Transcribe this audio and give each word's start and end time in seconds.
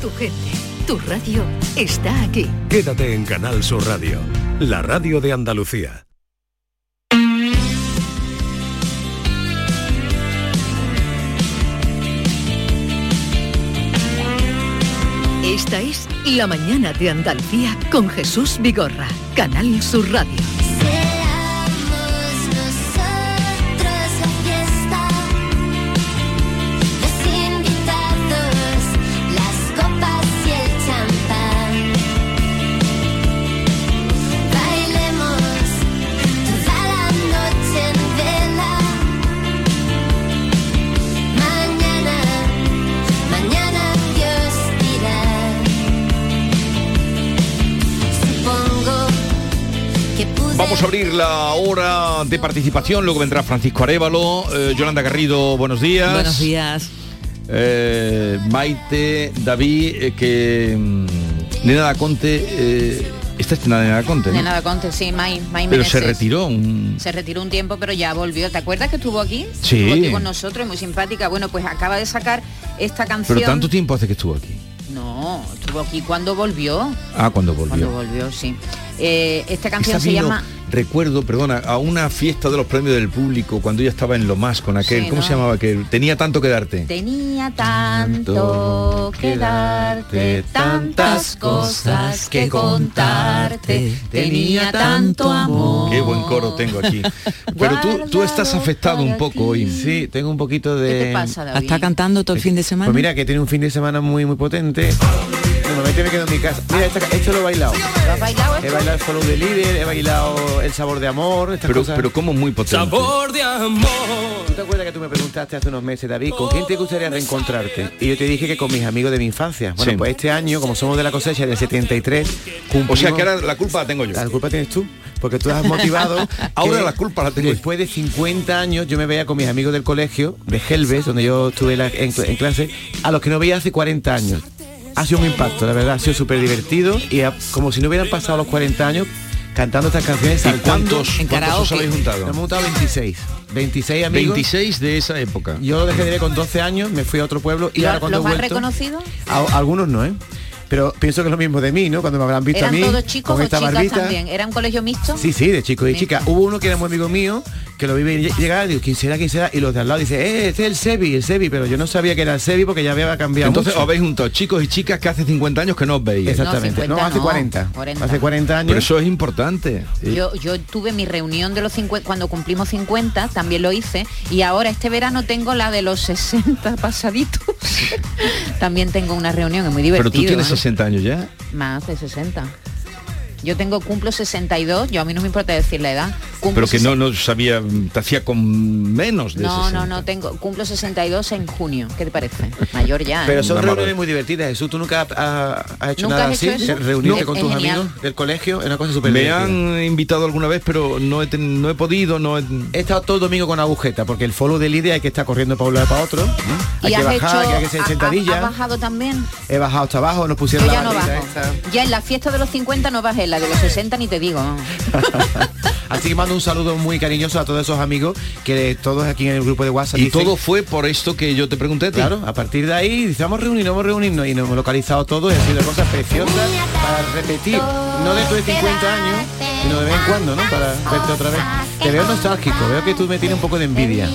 Tu 0.00 0.08
gente, 0.12 0.52
tu 0.86 0.96
radio 0.96 1.44
está 1.76 2.22
aquí. 2.22 2.46
Quédate 2.70 3.12
en 3.14 3.26
Canal 3.26 3.62
Sur 3.62 3.86
Radio, 3.86 4.18
la 4.58 4.80
radio 4.80 5.20
de 5.20 5.30
Andalucía. 5.30 6.06
Esta 15.44 15.80
es 15.82 16.08
La 16.24 16.46
mañana 16.46 16.94
de 16.94 17.10
Andalucía 17.10 17.76
con 17.92 18.08
Jesús 18.08 18.58
Vigorra, 18.62 19.08
Canal 19.36 19.82
Sur 19.82 20.10
Radio. 20.10 20.59
Vamos 50.80 50.94
a 50.94 50.96
abrir 50.96 51.12
la 51.12 51.52
hora 51.52 52.24
de 52.24 52.38
participación, 52.38 53.04
luego 53.04 53.20
vendrá 53.20 53.42
Francisco 53.42 53.84
Arevalo, 53.84 54.46
eh, 54.54 54.74
Yolanda 54.78 55.02
Garrido, 55.02 55.58
buenos 55.58 55.82
días. 55.82 56.10
Buenos 56.10 56.38
días. 56.38 56.88
Eh, 57.48 58.38
Maite, 58.50 59.30
David, 59.44 59.96
eh, 59.96 60.14
que 60.16 60.74
mm, 60.78 61.66
Nena 61.66 61.82
da 61.82 61.94
Conte, 61.96 62.46
eh, 62.48 63.12
esta 63.36 63.56
es 63.56 63.66
Nena 63.66 63.96
da 63.96 64.02
Conte, 64.04 64.30
¿no? 64.30 64.38
De 64.38 64.42
nada 64.42 64.62
conte, 64.62 64.90
sí, 64.90 65.12
May, 65.12 65.42
May 65.52 65.68
pero 65.68 65.84
se 65.84 66.00
retiró 66.00 66.46
un... 66.46 66.96
Se 66.98 67.12
retiró 67.12 67.42
un 67.42 67.50
tiempo, 67.50 67.76
pero 67.76 67.92
ya 67.92 68.14
volvió. 68.14 68.50
¿Te 68.50 68.56
acuerdas 68.56 68.88
que 68.88 68.96
estuvo 68.96 69.20
aquí? 69.20 69.46
Sí. 69.60 69.82
Estuvo 69.82 69.92
aquí 69.92 70.10
con 70.10 70.22
nosotros, 70.22 70.66
muy 70.66 70.78
simpática. 70.78 71.28
Bueno, 71.28 71.50
pues 71.50 71.66
acaba 71.66 71.98
de 71.98 72.06
sacar 72.06 72.42
esta 72.78 73.04
canción. 73.04 73.36
Pero 73.36 73.50
tanto 73.50 73.68
tiempo 73.68 73.92
hace 73.92 74.06
que 74.06 74.14
estuvo 74.14 74.34
aquí. 74.34 74.56
No, 74.94 75.44
estuvo 75.52 75.80
aquí 75.80 76.00
cuando 76.00 76.34
volvió. 76.34 76.90
Ah, 77.14 77.28
cuando 77.28 77.52
volvió. 77.52 77.68
Cuando 77.68 77.90
volvió, 77.90 78.32
sí. 78.32 78.56
Eh, 78.98 79.44
esta 79.48 79.70
canción 79.70 80.00
se 80.00 80.12
llama 80.12 80.42
recuerdo, 80.70 81.22
perdona, 81.22 81.58
a 81.58 81.78
una 81.78 82.08
fiesta 82.10 82.48
de 82.50 82.56
los 82.56 82.66
premios 82.66 82.94
del 82.94 83.08
público 83.08 83.60
cuando 83.60 83.82
ella 83.82 83.90
estaba 83.90 84.16
en 84.16 84.26
Lo 84.26 84.36
Más 84.36 84.62
con 84.62 84.76
aquel, 84.76 85.04
Sí, 85.04 85.08
¿cómo 85.10 85.20
¿no? 85.20 85.26
se 85.26 85.32
llamaba 85.34 85.54
aquel? 85.54 85.86
Tenía 85.88 86.16
tanto 86.16 86.40
que 86.40 86.48
darte. 86.48 86.80
Tenía 86.86 87.50
tanto 87.50 89.12
que 89.20 89.36
darte, 89.36 90.44
tantas 90.52 91.36
cosas 91.36 92.28
que 92.28 92.48
contarte, 92.48 93.96
tenía 94.10 94.72
tanto 94.72 95.30
amor. 95.30 95.90
Qué 95.90 96.00
buen 96.00 96.22
coro 96.22 96.54
tengo 96.54 96.78
aquí. 96.78 97.02
Pero 97.58 97.80
tú, 97.80 98.00
tú 98.10 98.22
estás 98.22 98.54
afectado 98.54 99.02
un 99.02 99.16
poco 99.16 99.46
hoy. 99.48 99.68
Sí, 99.70 100.08
tengo 100.10 100.30
un 100.30 100.36
poquito 100.36 100.76
de... 100.76 100.90
¿Qué 100.90 101.04
te 101.06 101.12
pasa, 101.12 101.44
David? 101.44 101.62
¿Está 101.62 101.80
cantando 101.80 102.24
todo 102.24 102.36
el 102.36 102.42
fin 102.42 102.54
de 102.54 102.62
semana? 102.62 102.86
Pues 102.86 102.96
mira, 102.96 103.14
que 103.14 103.24
tiene 103.24 103.40
un 103.40 103.48
fin 103.48 103.60
de 103.60 103.70
semana 103.70 104.00
muy 104.00 104.24
muy 104.24 104.36
potente. 104.36 104.90
Normalmente 105.70 106.02
me 106.04 106.10
quedo 106.10 106.24
en 106.26 106.30
mi 106.32 106.38
casa. 106.38 106.62
Mira, 106.72 106.86
esta- 106.86 106.98
esto 107.16 107.32
lo 107.32 107.38
he 107.38 107.42
bailado. 107.42 107.72
¿Lo 107.74 108.12
has 108.12 108.20
bailado 108.20 108.56
He 108.62 108.70
bailado 108.70 108.92
el 108.94 109.00
follow 109.00 109.22
de 109.22 109.36
líder, 109.36 109.76
he 109.76 109.84
bailado 109.84 110.60
el 110.62 110.72
sabor 110.72 111.00
de 111.00 111.06
amor, 111.06 111.54
estas 111.54 111.68
Pero, 111.68 111.80
cosas. 111.80 111.96
pero 111.96 112.12
como 112.12 112.32
muy 112.32 112.50
potente. 112.52 112.86
¿Tú 112.90 114.52
te 114.54 114.62
acuerdas 114.62 114.86
que 114.86 114.92
tú 114.92 115.00
me 115.00 115.08
preguntaste 115.08 115.56
hace 115.56 115.68
unos 115.68 115.82
meses, 115.82 116.08
David, 116.10 116.30
con 116.36 116.48
quién 116.48 116.66
te 116.66 116.76
gustaría 116.76 117.08
reencontrarte? 117.08 117.90
Y 118.00 118.08
yo 118.08 118.18
te 118.18 118.24
dije 118.24 118.46
que 118.46 118.56
con 118.56 118.70
mis 118.72 118.84
amigos 118.84 119.12
de 119.12 119.18
mi 119.18 119.26
infancia. 119.26 119.74
Bueno, 119.76 119.92
Sí. 119.92 119.96
pues 119.96 120.10
este 120.10 120.30
año, 120.30 120.60
como 120.60 120.74
somos 120.74 120.96
de 120.96 121.02
la 121.04 121.10
cosecha 121.12 121.46
del 121.46 121.56
73, 121.56 122.28
cumplimos... 122.68 122.90
O 122.90 122.96
sea 122.96 123.12
que 123.12 123.22
ahora 123.22 123.36
la 123.36 123.56
culpa 123.56 123.80
la 123.82 123.86
tengo 123.86 124.04
yo. 124.04 124.12
La 124.12 124.26
culpa 124.28 124.50
tienes 124.50 124.68
tú, 124.68 124.84
porque 125.20 125.38
tú 125.38 125.50
has 125.50 125.64
motivado. 125.64 126.16
Ahora 126.54 126.82
la 126.82 126.92
culpa 126.92 127.22
la 127.22 127.30
tengo. 127.30 127.48
Después 127.50 127.78
de 127.78 127.86
50 127.86 128.60
años 128.60 128.86
yo 128.86 128.98
me 128.98 129.06
veía 129.06 129.24
con 129.24 129.36
mis 129.36 129.48
amigos 129.48 129.72
del 129.72 129.82
colegio, 129.82 130.36
de 130.46 130.60
Helves, 130.68 131.04
donde 131.06 131.22
yo 131.22 131.48
estuve 131.50 131.76
la- 131.76 131.86
en, 131.88 132.12
en 132.16 132.36
clase, 132.36 132.70
a 133.02 133.10
los 133.10 133.20
que 133.20 133.30
no 133.30 133.38
veía 133.38 133.56
hace 133.56 133.70
40 133.72 134.14
años. 134.14 134.42
Ha 134.96 135.06
sido 135.06 135.20
un 135.20 135.26
impacto, 135.26 135.66
la 135.66 135.72
verdad, 135.72 135.94
ha 135.94 135.98
sido 135.98 136.14
súper 136.14 136.40
divertido 136.40 136.98
y 137.10 137.22
como 137.52 137.72
si 137.72 137.80
no 137.80 137.88
hubieran 137.88 138.08
pasado 138.10 138.38
los 138.38 138.46
40 138.48 138.86
años 138.86 139.06
cantando 139.54 139.88
estas 139.88 140.04
canciones. 140.04 140.40
¿Y 140.40 140.44
saltando. 140.44 140.96
cuántos, 140.96 141.20
En 141.20 141.26
cuántos 141.26 141.72
habéis 141.72 141.86
Nos 141.88 141.94
juntado? 141.96 142.22
hemos 142.22 142.36
juntado 142.36 142.62
26. 142.62 143.18
26 143.54 144.06
amigos. 144.06 144.34
26 144.34 144.80
de 144.80 144.96
esa 144.98 145.18
época. 145.20 145.56
Yo 145.60 145.78
lo 145.80 145.86
dejé 145.86 146.04
de 146.04 146.18
con 146.18 146.34
12 146.34 146.60
años, 146.60 146.90
me 146.90 147.04
fui 147.04 147.20
a 147.20 147.24
otro 147.24 147.40
pueblo 147.40 147.70
y 147.74 147.80
¿Lo- 147.80 147.88
ahora 147.88 148.00
cuando 148.00 148.18
¿Los 148.18 148.24
vuelto- 148.26 148.42
reconocido? 148.42 149.02
A- 149.28 149.56
algunos 149.56 149.88
no, 149.88 150.04
¿eh? 150.04 150.12
Pero 150.68 150.94
pienso 151.00 151.22
que 151.22 151.28
es 151.28 151.32
lo 151.32 151.36
mismo 151.36 151.60
de 151.60 151.72
mí, 151.72 151.90
¿no? 151.90 152.00
Cuando 152.00 152.18
me 152.20 152.24
habrán 152.26 152.44
visto 152.44 152.64
a 152.64 152.68
¿Eran 152.68 152.80
mí 152.80 152.86
todos 152.86 153.04
chicos 153.04 153.32
con 153.32 153.40
o 153.40 153.44
esta 153.44 153.58
chicas 153.58 153.74
barbita. 153.74 153.96
también? 153.96 154.28
¿Era 154.28 154.46
un 154.46 154.52
colegio 154.52 154.82
mixto? 154.82 155.18
Sí, 155.18 155.32
sí, 155.32 155.48
de 155.48 155.64
chicos 155.64 155.88
y 155.90 155.94
chicas. 155.96 156.22
Hubo 156.26 156.42
uno 156.42 156.60
que 156.60 156.68
era 156.68 156.76
muy 156.76 156.86
amigo 156.86 157.08
mío, 157.08 157.42
que 157.80 157.86
lo 157.86 157.94
vi 157.94 158.02
lle- 158.04 158.36
llegar, 158.36 158.68
digo, 158.68 158.80
¿quién 158.82 158.94
será, 158.94 159.16
quién 159.16 159.30
será? 159.30 159.50
Y 159.52 159.58
los 159.60 159.72
de 159.72 159.80
al 159.80 159.88
lado 159.88 159.98
dice, 159.98 160.20
eh, 160.20 160.48
este 160.48 160.64
es 160.64 160.68
el 160.70 160.76
Sebi, 160.76 161.14
el 161.14 161.22
Sebi, 161.22 161.48
pero 161.48 161.64
yo 161.66 161.78
no 161.78 161.86
sabía 161.86 162.14
que 162.14 162.22
era 162.22 162.34
el 162.34 162.40
Sebi 162.40 162.66
porque 162.66 162.84
ya 162.84 162.92
había 162.92 163.16
cambiado 163.16 163.48
Entonces 163.48 163.72
mucho. 163.72 163.80
os 163.80 163.88
habéis 163.88 164.02
juntado 164.02 164.28
chicos 164.28 164.62
y 164.62 164.68
chicas 164.68 165.00
que 165.00 165.08
hace 165.08 165.24
50 165.24 165.62
años 165.62 165.76
que 165.76 165.86
no 165.86 165.96
os 165.96 166.04
veis. 166.04 166.28
Exactamente. 166.28 166.86
No, 166.86 166.96
50 166.96 167.06
hace 167.06 167.16
no, 167.16 167.22
40. 167.22 167.68
40. 167.74 168.04
Hace 168.04 168.20
40 168.20 168.58
años. 168.58 168.68
Pero 168.68 168.78
eso 168.78 168.98
es 168.98 169.06
importante. 169.06 169.84
Sí. 170.00 170.14
Yo, 170.14 170.34
yo 170.34 170.60
tuve 170.60 170.92
mi 170.92 171.06
reunión 171.06 171.54
de 171.54 171.62
los 171.62 171.72
50, 171.72 172.06
cuando 172.06 172.28
cumplimos 172.28 172.68
50, 172.68 173.28
también 173.28 173.62
lo 173.62 173.72
hice, 173.72 174.06
y 174.30 174.42
ahora 174.42 174.68
este 174.68 174.90
verano 174.90 175.22
tengo 175.24 175.54
la 175.54 175.70
de 175.70 175.80
los 175.82 176.00
60 176.00 176.76
pasaditos. 176.76 177.42
también 178.60 178.92
tengo 178.92 179.14
una 179.14 179.32
reunión, 179.32 179.64
es 179.66 179.72
muy 179.72 179.82
divertido. 179.82 180.10
Pero 180.10 180.20
tú 180.22 180.26
tienes 180.26 180.46
¿eh? 180.46 180.56
60 180.56 180.84
años 180.84 181.02
ya. 181.02 181.28
Más 181.52 181.86
de 181.86 181.96
60. 181.96 182.44
Yo 183.42 183.56
tengo, 183.56 183.80
cumplo 183.80 184.12
62, 184.12 184.90
yo 184.90 185.00
a 185.00 185.04
mí 185.04 185.14
no 185.14 185.20
me 185.22 185.26
importa 185.28 185.52
decir 185.52 185.80
la 185.80 185.92
edad. 185.92 186.14
Cumplo 186.40 186.66
Pero 186.66 186.70
que 186.70 186.78
no, 186.78 186.90
60. 186.90 187.04
no 187.04 187.12
sabía, 187.14 187.62
te 187.92 188.00
hacía 188.00 188.24
con 188.24 188.92
menos 188.94 189.34
de 189.34 189.42
No, 189.44 189.64
60. 189.64 189.78
no, 189.78 189.86
no, 189.86 190.04
tengo, 190.04 190.36
cumplo 190.38 190.64
62 190.64 191.32
en 191.32 191.46
junio. 191.46 191.88
¿Qué 191.98 192.04
te 192.04 192.10
parece? 192.10 192.50
Mayor 192.72 193.02
ya. 193.04 193.22
¿eh? 193.24 193.26
Pero 193.26 193.42
son 193.42 193.58
Una 193.58 193.66
reuniones 193.66 193.96
muy 193.96 194.06
divertidas. 194.06 194.48
Jesús, 194.48 194.70
¿tú 194.70 194.78
nunca 194.78 195.02
has, 195.02 195.90
hecho 195.92 196.02
¿Nunca 196.04 196.16
nada 196.16 196.28
has 196.30 196.36
así? 196.38 196.48
hecho 196.48 196.64
eso? 196.72 196.76
Reunirte 196.76 197.20
No. 197.20 197.26
con 197.26 197.38
tus 197.38 197.52
genial. 197.54 197.80
amigos 197.80 198.02
del 198.02 198.14
colegio 198.14 198.60
es 198.60 198.66
una 198.66 198.78
cosa 198.78 198.92
súper 198.92 199.12
Me 199.12 199.20
divertida. 199.20 199.44
han 199.44 199.82
invitado 199.84 200.24
alguna 200.24 200.46
vez, 200.48 200.62
pero 200.64 200.98
no 200.98 201.22
he, 201.22 201.26
ten- 201.26 201.60
no 201.60 201.68
he 201.70 201.74
podido, 201.74 202.18
no 202.18 202.38
he... 202.38 202.44
He 202.72 202.80
estado 202.80 203.02
todo 203.02 203.16
el 203.16 203.20
domingo 203.22 203.46
con 203.46 203.60
agujeta, 203.60 204.04
porque 204.04 204.24
el 204.24 204.32
follow 204.32 204.58
de 204.58 204.68
Lidia 204.68 204.94
hay 204.94 205.00
que 205.00 205.08
estar 205.08 205.24
corriendo 205.24 205.56
para 205.56 205.68
un 205.68 205.74
lado 205.74 205.86
para 205.88 206.02
otro. 206.02 206.22
Hay 206.82 206.92
¿Y 206.92 206.94
que 206.94 206.96
has 206.96 207.04
bajar, 207.04 207.16
hecho, 207.44 207.50
hay 207.54 207.60
que 207.60 207.66
hacer 207.66 207.80
ha- 207.80 207.84
ha- 207.84 207.88
sentadillas. 207.88 208.36
¿Has 208.36 208.42
bajado 208.42 208.78
también? 208.78 209.24
He 209.48 209.58
bajado 209.58 209.84
hasta 209.84 209.98
abajo, 209.98 210.20
nos 210.28 210.36
Yo 210.36 210.36
pusieron 210.36 210.66
ya 210.68 210.74
la 210.74 210.82
no 210.82 210.94
bajo. 210.94 211.10
esta. 211.10 211.52
Ya 211.72 211.84
en 211.84 211.90
la 211.90 212.00
fiesta 212.00 212.30
de 212.30 212.38
los 212.38 212.48
50 212.50 212.90
no 212.90 213.02
bajé, 213.02 213.26
la 213.30 213.40
de 213.40 213.48
los 213.48 213.58
60 213.58 213.96
ni 213.96 214.08
te 214.08 214.18
digo. 214.20 214.40
Así 215.88 216.08
que 216.10 216.14
mando 216.14 216.34
un 216.36 216.40
saludo 216.40 216.76
muy 216.76 217.00
cariñoso 217.00 217.40
a 217.40 217.44
todos 217.44 217.62
esos 217.62 217.80
amigos 217.80 218.16
que 218.44 218.76
todos 218.80 219.04
aquí 219.06 219.26
en 219.28 219.34
el 219.36 219.42
grupo 219.42 219.64
de 219.64 219.70
WhatsApp 219.70 219.98
Y 219.98 220.04
dicen- 220.04 220.22
todo 220.22 220.36
fue 220.36 220.62
por 220.62 220.86
esto 220.86 221.16
que 221.16 221.34
yo 221.34 221.48
te 221.48 221.56
pregunté 221.56 221.86
a 221.86 221.90
ti. 221.90 221.96
Claro, 221.96 222.22
a 222.24 222.32
partir 222.32 222.66
de 222.66 222.74
ahí 222.74 223.06
dice, 223.06 223.24
vamos 223.24 223.40
a 223.40 223.42
reunirnos, 223.42 223.72
vamos 223.72 223.84
a 223.84 223.88
reunirnos 223.88 224.26
y 224.28 224.34
nos 224.34 224.44
hemos 224.44 224.56
localizado 224.56 225.04
todos 225.04 225.32
y 225.32 225.36
ha 225.36 225.46
sido 225.46 225.62
cosas 225.64 225.88
preciosas 225.88 226.32
para 226.80 227.02
repetir, 227.14 227.58
no 227.58 228.14
dentro 228.14 228.36
de 228.36 228.42
50 228.42 228.94
años, 228.94 229.26
sino 229.62 229.80
de 229.80 229.84
vez 229.86 229.94
en 229.94 230.04
cuando, 230.06 230.36
¿no? 230.36 230.42
Para 230.48 230.66
verte 230.92 231.12
otra 231.12 231.30
vez. 231.30 231.40
Te 231.82 231.90
veo 231.90 232.04
nostálgico, 232.04 232.56
veo 232.68 232.84
que 232.84 232.94
tú 232.94 233.06
me 233.06 233.18
tienes 233.18 233.36
un 233.36 233.40
poco 233.40 233.58
de 233.58 233.64
envidia. 233.64 234.06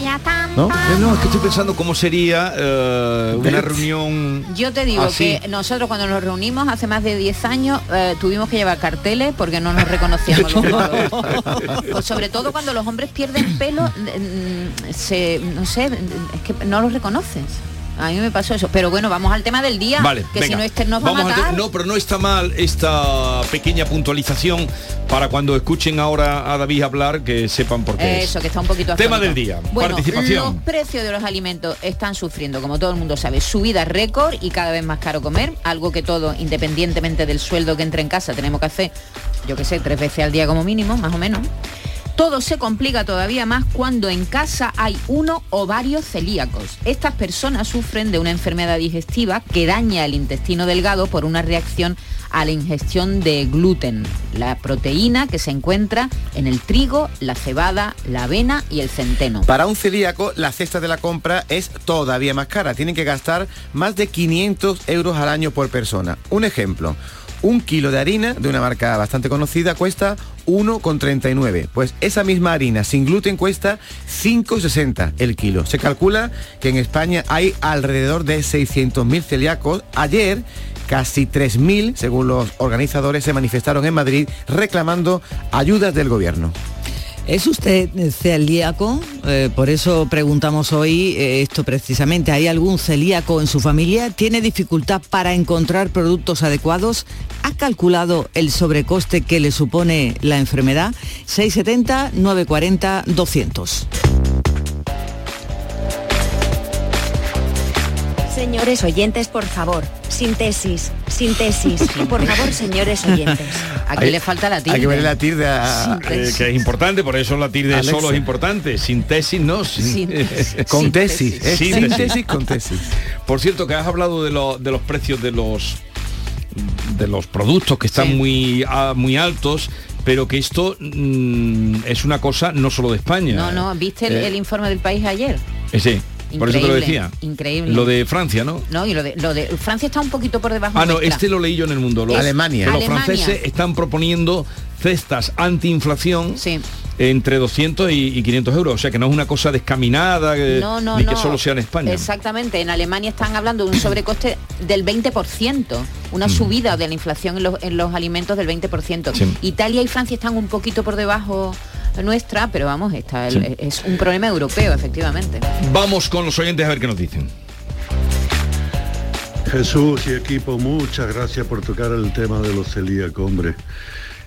¿No? 0.56 0.68
Eh, 0.70 0.72
No, 1.00 1.14
es 1.14 1.20
que 1.20 1.26
estoy 1.26 1.42
pensando 1.42 1.76
cómo 1.76 1.96
sería 1.96 2.53
eh, 2.56 3.36
una 3.38 3.62
reunión 3.62 4.46
Yo 4.56 4.72
te 4.72 4.86
digo 4.86 5.03
así. 5.03 5.40
que 5.42 5.48
nosotros 5.48 5.88
cuando 5.88 6.08
nos 6.08 6.24
reunimos 6.24 6.68
hace 6.68 6.88
más 6.88 7.03
de 7.03 7.16
10 7.18 7.46
años 7.46 7.81
eh, 7.92 8.16
tuvimos 8.22 8.48
que 8.50 8.58
llevar 8.58 8.78
carteles 8.78 9.34
porque 9.38 9.59
no 9.59 9.74
nos 9.74 9.88
reconocíamos. 9.88 10.53
los. 10.53 10.64
Pues 11.92 12.06
sobre 12.06 12.30
todo 12.30 12.52
cuando 12.52 12.74
los 12.74 12.86
hombres 12.88 13.09
pierden 13.12 13.58
pelo, 13.58 13.84
mm, 13.84 14.92
se, 14.94 15.40
no 15.40 15.66
sé, 15.66 15.86
es 15.86 16.42
que 16.44 16.66
no 16.66 16.82
los 16.82 16.94
reconoces. 16.94 17.44
A 17.98 18.10
mí 18.10 18.20
me 18.20 18.32
pasó 18.32 18.54
eso. 18.56 18.68
Pero 18.72 18.90
bueno, 18.90 19.10
vamos 19.10 19.32
al 19.32 19.44
tema 19.44 19.62
del 19.62 19.80
día, 19.80 20.02
Vale, 20.02 20.26
que 20.34 20.44
si 20.44 20.54
no 20.56 20.62
este 20.62 20.86
nos 20.86 21.04
va 21.04 21.12
Vamos 21.12 21.20
a 21.24 21.26
al 21.26 21.30
matar. 21.30 21.52
te- 21.52 21.58
No, 21.58 21.72
pero 21.72 21.86
no 21.86 21.96
está 21.96 22.18
mal 22.18 22.53
esta 22.58 23.42
pequeña 23.52 23.86
puntualización 23.86 24.68
para 25.08 25.30
cuando 25.30 25.56
escuchen 25.56 26.00
ahora 26.00 26.52
a 26.53 26.58
David 26.58 26.84
hablar 26.84 27.22
que 27.24 27.47
sepan 27.47 27.84
por 27.86 27.97
qué 27.97 28.20
es. 28.24 28.30
Eso, 28.30 28.40
que 28.42 28.47
está 28.47 28.59
un 28.59 28.68
poquito 28.68 28.96
Tema 28.96 29.16
afónico. 29.18 29.36
del 29.36 29.46
día, 29.46 29.59
Bueno, 29.72 29.96
participación. 29.96 30.44
los 30.56 30.64
precios 30.64 31.03
de 31.03 31.12
los 31.12 31.24
alimentos 31.24 31.78
están 31.82 32.16
sufriendo, 32.16 32.62
como 32.62 32.80
todo 32.80 32.92
el 32.92 32.97
mundo 32.97 33.16
sabe, 33.18 33.40
subida 33.42 33.86
récord 33.86 34.36
y 34.41 34.50
cada 34.50 34.72
vez 34.72 34.84
más 34.84 35.00
caro 35.00 35.22
comer, 35.22 35.53
algo 35.64 35.91
que 35.91 36.03
todo, 36.03 36.36
independientemente 36.38 37.26
del 37.26 37.40
sueldo 37.40 37.78
que 37.78 37.84
entre 37.84 38.02
en 38.02 38.09
casa, 38.09 38.34
tenemos 38.34 38.59
que 38.59 38.66
hacer, 38.66 38.91
yo 39.48 39.56
que 39.56 39.64
sé, 39.64 39.80
tres 39.80 40.00
veces 40.00 40.26
al 40.26 40.32
día 40.32 40.48
como 40.48 40.64
mínimo, 40.64 40.98
más 40.98 41.14
o 41.14 41.18
menos. 41.18 41.40
Todo 42.16 42.40
se 42.40 42.58
complica 42.58 43.03
todavía 43.03 43.46
más 43.46 43.66
cuando 43.73 44.08
en 44.08 44.23
casa 44.23 44.73
hay 44.78 44.97
uno 45.09 45.44
o 45.50 45.67
varios 45.67 46.06
celíacos. 46.06 46.78
Estas 46.85 47.14
personas 47.14 47.67
sufren 47.67 48.12
de 48.14 48.20
una 48.20 48.32
enfermedad 48.32 48.78
digestiva 48.78 49.41
que 49.41 49.66
daña 49.66 50.06
el 50.06 50.14
intestino 50.14 50.66
delgado 50.66 51.08
por 51.08 51.26
una 51.26 51.41
reacción 51.41 51.97
a 52.32 52.46
la 52.46 52.52
ingestión 52.52 53.20
de 53.20 53.46
gluten, 53.46 54.03
la 54.34 54.58
proteína 54.58 55.28
que 55.28 55.40
se 55.40 55.52
encuentra 55.52 56.09
en 56.35 56.47
el 56.47 56.62
trigo, 56.62 57.09
la 57.20 57.35
cebada, 57.35 57.96
la 58.08 58.23
avena 58.23 58.64
y 58.70 58.79
el 58.79 58.90
centeno. 58.90 59.41
Para 59.41 59.67
un 59.67 59.76
celíaco, 59.76 60.32
la 60.38 60.53
cesta 60.53 60.79
de 60.79 60.88
la 60.88 60.97
compra 60.97 61.46
es 61.50 61.70
todavía 61.84 62.34
más 62.34 62.47
cara. 62.47 62.73
Tienen 62.76 62.96
que 62.96 63.03
gastar 63.03 63.47
más 63.73 63.97
de 63.97 64.08
500 64.08 64.88
euros 64.88 65.17
al 65.17 65.28
año 65.28 65.52
por 65.52 65.70
persona. 65.70 66.17
Un 66.29 66.46
ejemplo. 66.46 66.96
Un 67.46 67.62
kilo 67.62 67.92
de 67.92 68.00
harina 68.00 68.34
de 68.34 68.50
una 68.50 68.59
marca 68.59 68.97
bastante 68.97 69.30
conocida 69.30 69.76
cuesta 69.76 70.16
1,39. 70.47 71.70
Pues 71.72 71.94
esa 72.02 72.24
misma 72.24 72.53
harina 72.53 72.84
sin 72.84 73.06
gluten 73.06 73.38
cuesta 73.38 73.78
5,60 74.09 75.14
el 75.20 75.36
kilo. 75.36 75.64
Se 75.64 75.78
calcula 75.78 76.32
que 76.59 76.70
en 76.70 76.78
España 76.78 77.24
hay 77.28 77.53
alrededor 77.62 78.24
de 78.24 78.40
600.000 78.40 79.22
celíacos. 79.22 79.84
Ayer 79.94 80.42
casi 80.88 81.28
3.000, 81.28 81.96
según 81.96 82.28
los 82.30 82.52
organizadores, 82.58 83.24
se 83.24 83.32
manifestaron 83.32 83.86
en 83.86 83.94
Madrid 83.94 84.28
reclamando 84.48 85.22
ayudas 85.52 85.94
del 85.94 86.09
gobierno. 86.09 86.52
¿Es 87.28 87.48
usted 87.48 87.90
celíaco? 88.12 89.00
Eh, 89.26 89.50
por 89.56 89.70
eso 89.70 90.08
preguntamos 90.10 90.72
hoy 90.74 91.16
eh, 91.18 91.42
esto 91.42 91.64
precisamente. 91.64 92.32
¿Hay 92.32 92.48
algún 92.48 92.78
celíaco 92.78 93.42
en 93.42 93.48
su 93.48 93.60
familia? 93.60 94.12
¿Tiene 94.12 94.42
dificultad 94.42 95.02
para 95.10 95.34
encontrar 95.34 95.90
productos 95.90 96.44
adecuados? 96.44 97.08
¿Ha 97.42 97.54
calculado 97.54 98.30
el 98.36 98.52
sobrecoste 98.52 99.22
que 99.22 99.40
le 99.40 99.52
supone 99.52 100.16
la 100.22 100.38
enfermedad? 100.38 100.94
670 101.26 102.12
Señores 108.46 108.84
oyentes, 108.84 109.28
por 109.28 109.44
favor, 109.44 109.84
síntesis, 110.08 110.92
síntesis. 111.08 111.82
Por 112.09 112.24
favor, 112.28 112.53
señores 112.53 113.03
oyentes. 113.06 113.40
Aquí 113.88 114.03
Hay- 114.06 114.12
le 114.12 114.20
falta 114.20 114.50
la 114.50 114.58
Hay 114.58 114.64
que 114.64 114.72
tilde. 114.74 114.86
ver 114.88 115.02
la 115.02 115.16
tilde 115.16 115.47
a... 115.47 116.00
Eh, 116.12 116.32
que 116.38 116.50
es 116.52 116.56
importante, 116.56 117.03
por 117.03 117.16
eso 117.16 117.38
la 117.38 117.50
tilde 117.50 117.74
Alexa. 117.74 117.90
solo 117.92 118.12
es 118.12 118.18
importante. 118.18 118.78
Sin 118.78 119.02
tesis 119.02 119.42
no. 119.42 119.66
sin- 119.66 120.09
Sin- 120.09 120.64
Con 120.70 120.92
tesis, 120.92 121.44
es 121.44 121.58
Síntesis. 121.58 121.96
síntesis 121.96 122.26
con 122.28 122.46
tesis. 122.46 122.80
Por 123.26 123.40
cierto, 123.40 123.66
que 123.66 123.74
has 123.74 123.88
hablado 123.88 124.24
de, 124.24 124.30
lo- 124.30 124.59
de 124.59 124.70
los 124.72 124.82
precios 124.82 125.24
de 125.24 125.32
los 125.32 125.78
de 127.00 127.08
los 127.08 127.26
productos 127.26 127.80
que 127.80 127.88
están 127.88 128.08
Sí. 128.09 128.14
muy 128.14 128.66
muy 128.96 129.18
altos, 129.18 129.72
pero 130.06 130.28
que 130.28 130.38
esto 130.38 130.78
mm, 130.80 131.78
es 131.88 132.06
una 132.06 132.22
cosa 132.22 132.52
no 132.52 132.70
solo 132.70 132.91
de 132.91 132.98
España. 132.98 133.34
No, 133.36 133.52
no, 133.52 133.74
¿viste 133.74 134.06
el, 134.06 134.14
Eh, 134.18 134.28
el 134.28 134.36
informe 134.36 134.70
del 134.70 134.78
país 134.80 135.03
ayer? 135.03 135.40
eh, 135.74 136.00
por 136.37 136.49
eso 136.49 136.59
te 136.59 136.67
lo 136.67 136.76
decía. 136.76 137.11
increíble. 137.22 137.72
Lo 137.73 137.85
de 137.85 138.05
Francia, 138.05 138.43
¿no? 138.43 138.61
No, 138.72 138.85
y 138.85 138.93
lo 138.93 139.03
de, 139.03 139.16
lo 139.17 139.34
de 139.34 139.47
Francia 139.58 139.87
está 139.87 140.02
un 140.02 140.09
poquito 140.09 140.40
por 140.40 140.52
debajo 140.53 140.78
Ah, 140.79 140.85
no, 140.85 140.93
nuestra. 140.93 141.09
este 141.16 141.28
lo 141.29 141.40
leí 141.40 141.55
yo 141.55 141.66
en 141.66 141.72
el 141.72 141.79
mundo. 141.79 142.05
Los, 142.05 142.17
Alemania. 142.17 142.66
que 142.66 142.72
Los 142.72 142.79
Alemania. 142.84 143.05
franceses 143.05 143.41
están 143.43 143.73
proponiendo 143.76 144.46
cestas 144.82 145.32
antiinflación 145.37 146.37
Sí. 146.37 146.59
entre 146.99 147.37
200 147.37 147.91
y, 147.91 148.08
y 148.17 148.23
500 148.23 148.55
euros. 148.55 148.73
O 148.76 148.78
sea, 148.78 148.91
que 148.91 148.99
no 148.99 149.08
es 149.08 149.14
una 149.14 149.26
cosa 149.28 149.52
descaminada, 149.52 150.35
eh, 150.37 150.59
No, 150.61 150.79
no, 150.82 150.97
ni 150.97 151.03
no. 151.03 151.09
que 151.11 151.16
solo 151.17 151.37
sea 151.37 151.53
en 151.53 151.59
España. 151.59 151.91
Exactamente. 151.93 152.61
En 152.61 152.70
Alemania 152.70 153.09
están 153.09 153.35
hablando 153.35 153.66
de 153.66 153.72
un 153.72 153.79
sobrecoste 153.79 154.38
del 154.67 154.85
20%, 154.85 155.66
una 156.11 156.29
subida 156.29 156.78
de 156.78 156.88
la 156.88 156.93
inflación 156.93 157.38
en 157.38 157.43
los, 157.43 157.64
en 157.64 157.78
los 157.78 157.93
alimentos 157.93 158.38
del 158.38 158.47
20%. 158.47 159.11
Mm. 159.11 159.16
Sí. 159.16 159.38
Italia 159.41 159.81
y 159.81 159.88
Francia 159.88 160.16
están 160.16 160.38
un 160.38 160.47
poquito 160.47 160.84
por 160.84 160.96
debajo 160.96 161.53
nuestra, 162.03 162.50
pero 162.52 162.66
vamos, 162.66 162.94
está 162.94 163.28
el- 163.28 163.46
Sí. 163.46 163.56
es 163.59 163.84
un 163.86 163.97
problema 163.97 164.28
europeo, 164.28 164.74
efectivamente. 164.74 165.40
Vamos 165.72 166.09
con 166.09 166.26
los 166.26 166.38
oyentes 166.40 166.66
a 166.66 166.70
ver 166.70 166.80
qué 166.80 166.88
nos 166.88 166.97
dicen. 166.97 167.28
Jesús 169.52 170.08
y 170.08 170.14
equipo, 170.14 170.58
muchas 170.58 171.14
gracias 171.14 171.46
por 171.47 171.62
tocar 171.62 171.92
el 171.92 172.12
tema 172.14 172.40
de 172.40 172.53
los 172.53 172.68
celíacos, 172.74 173.26
hombre. 173.26 173.56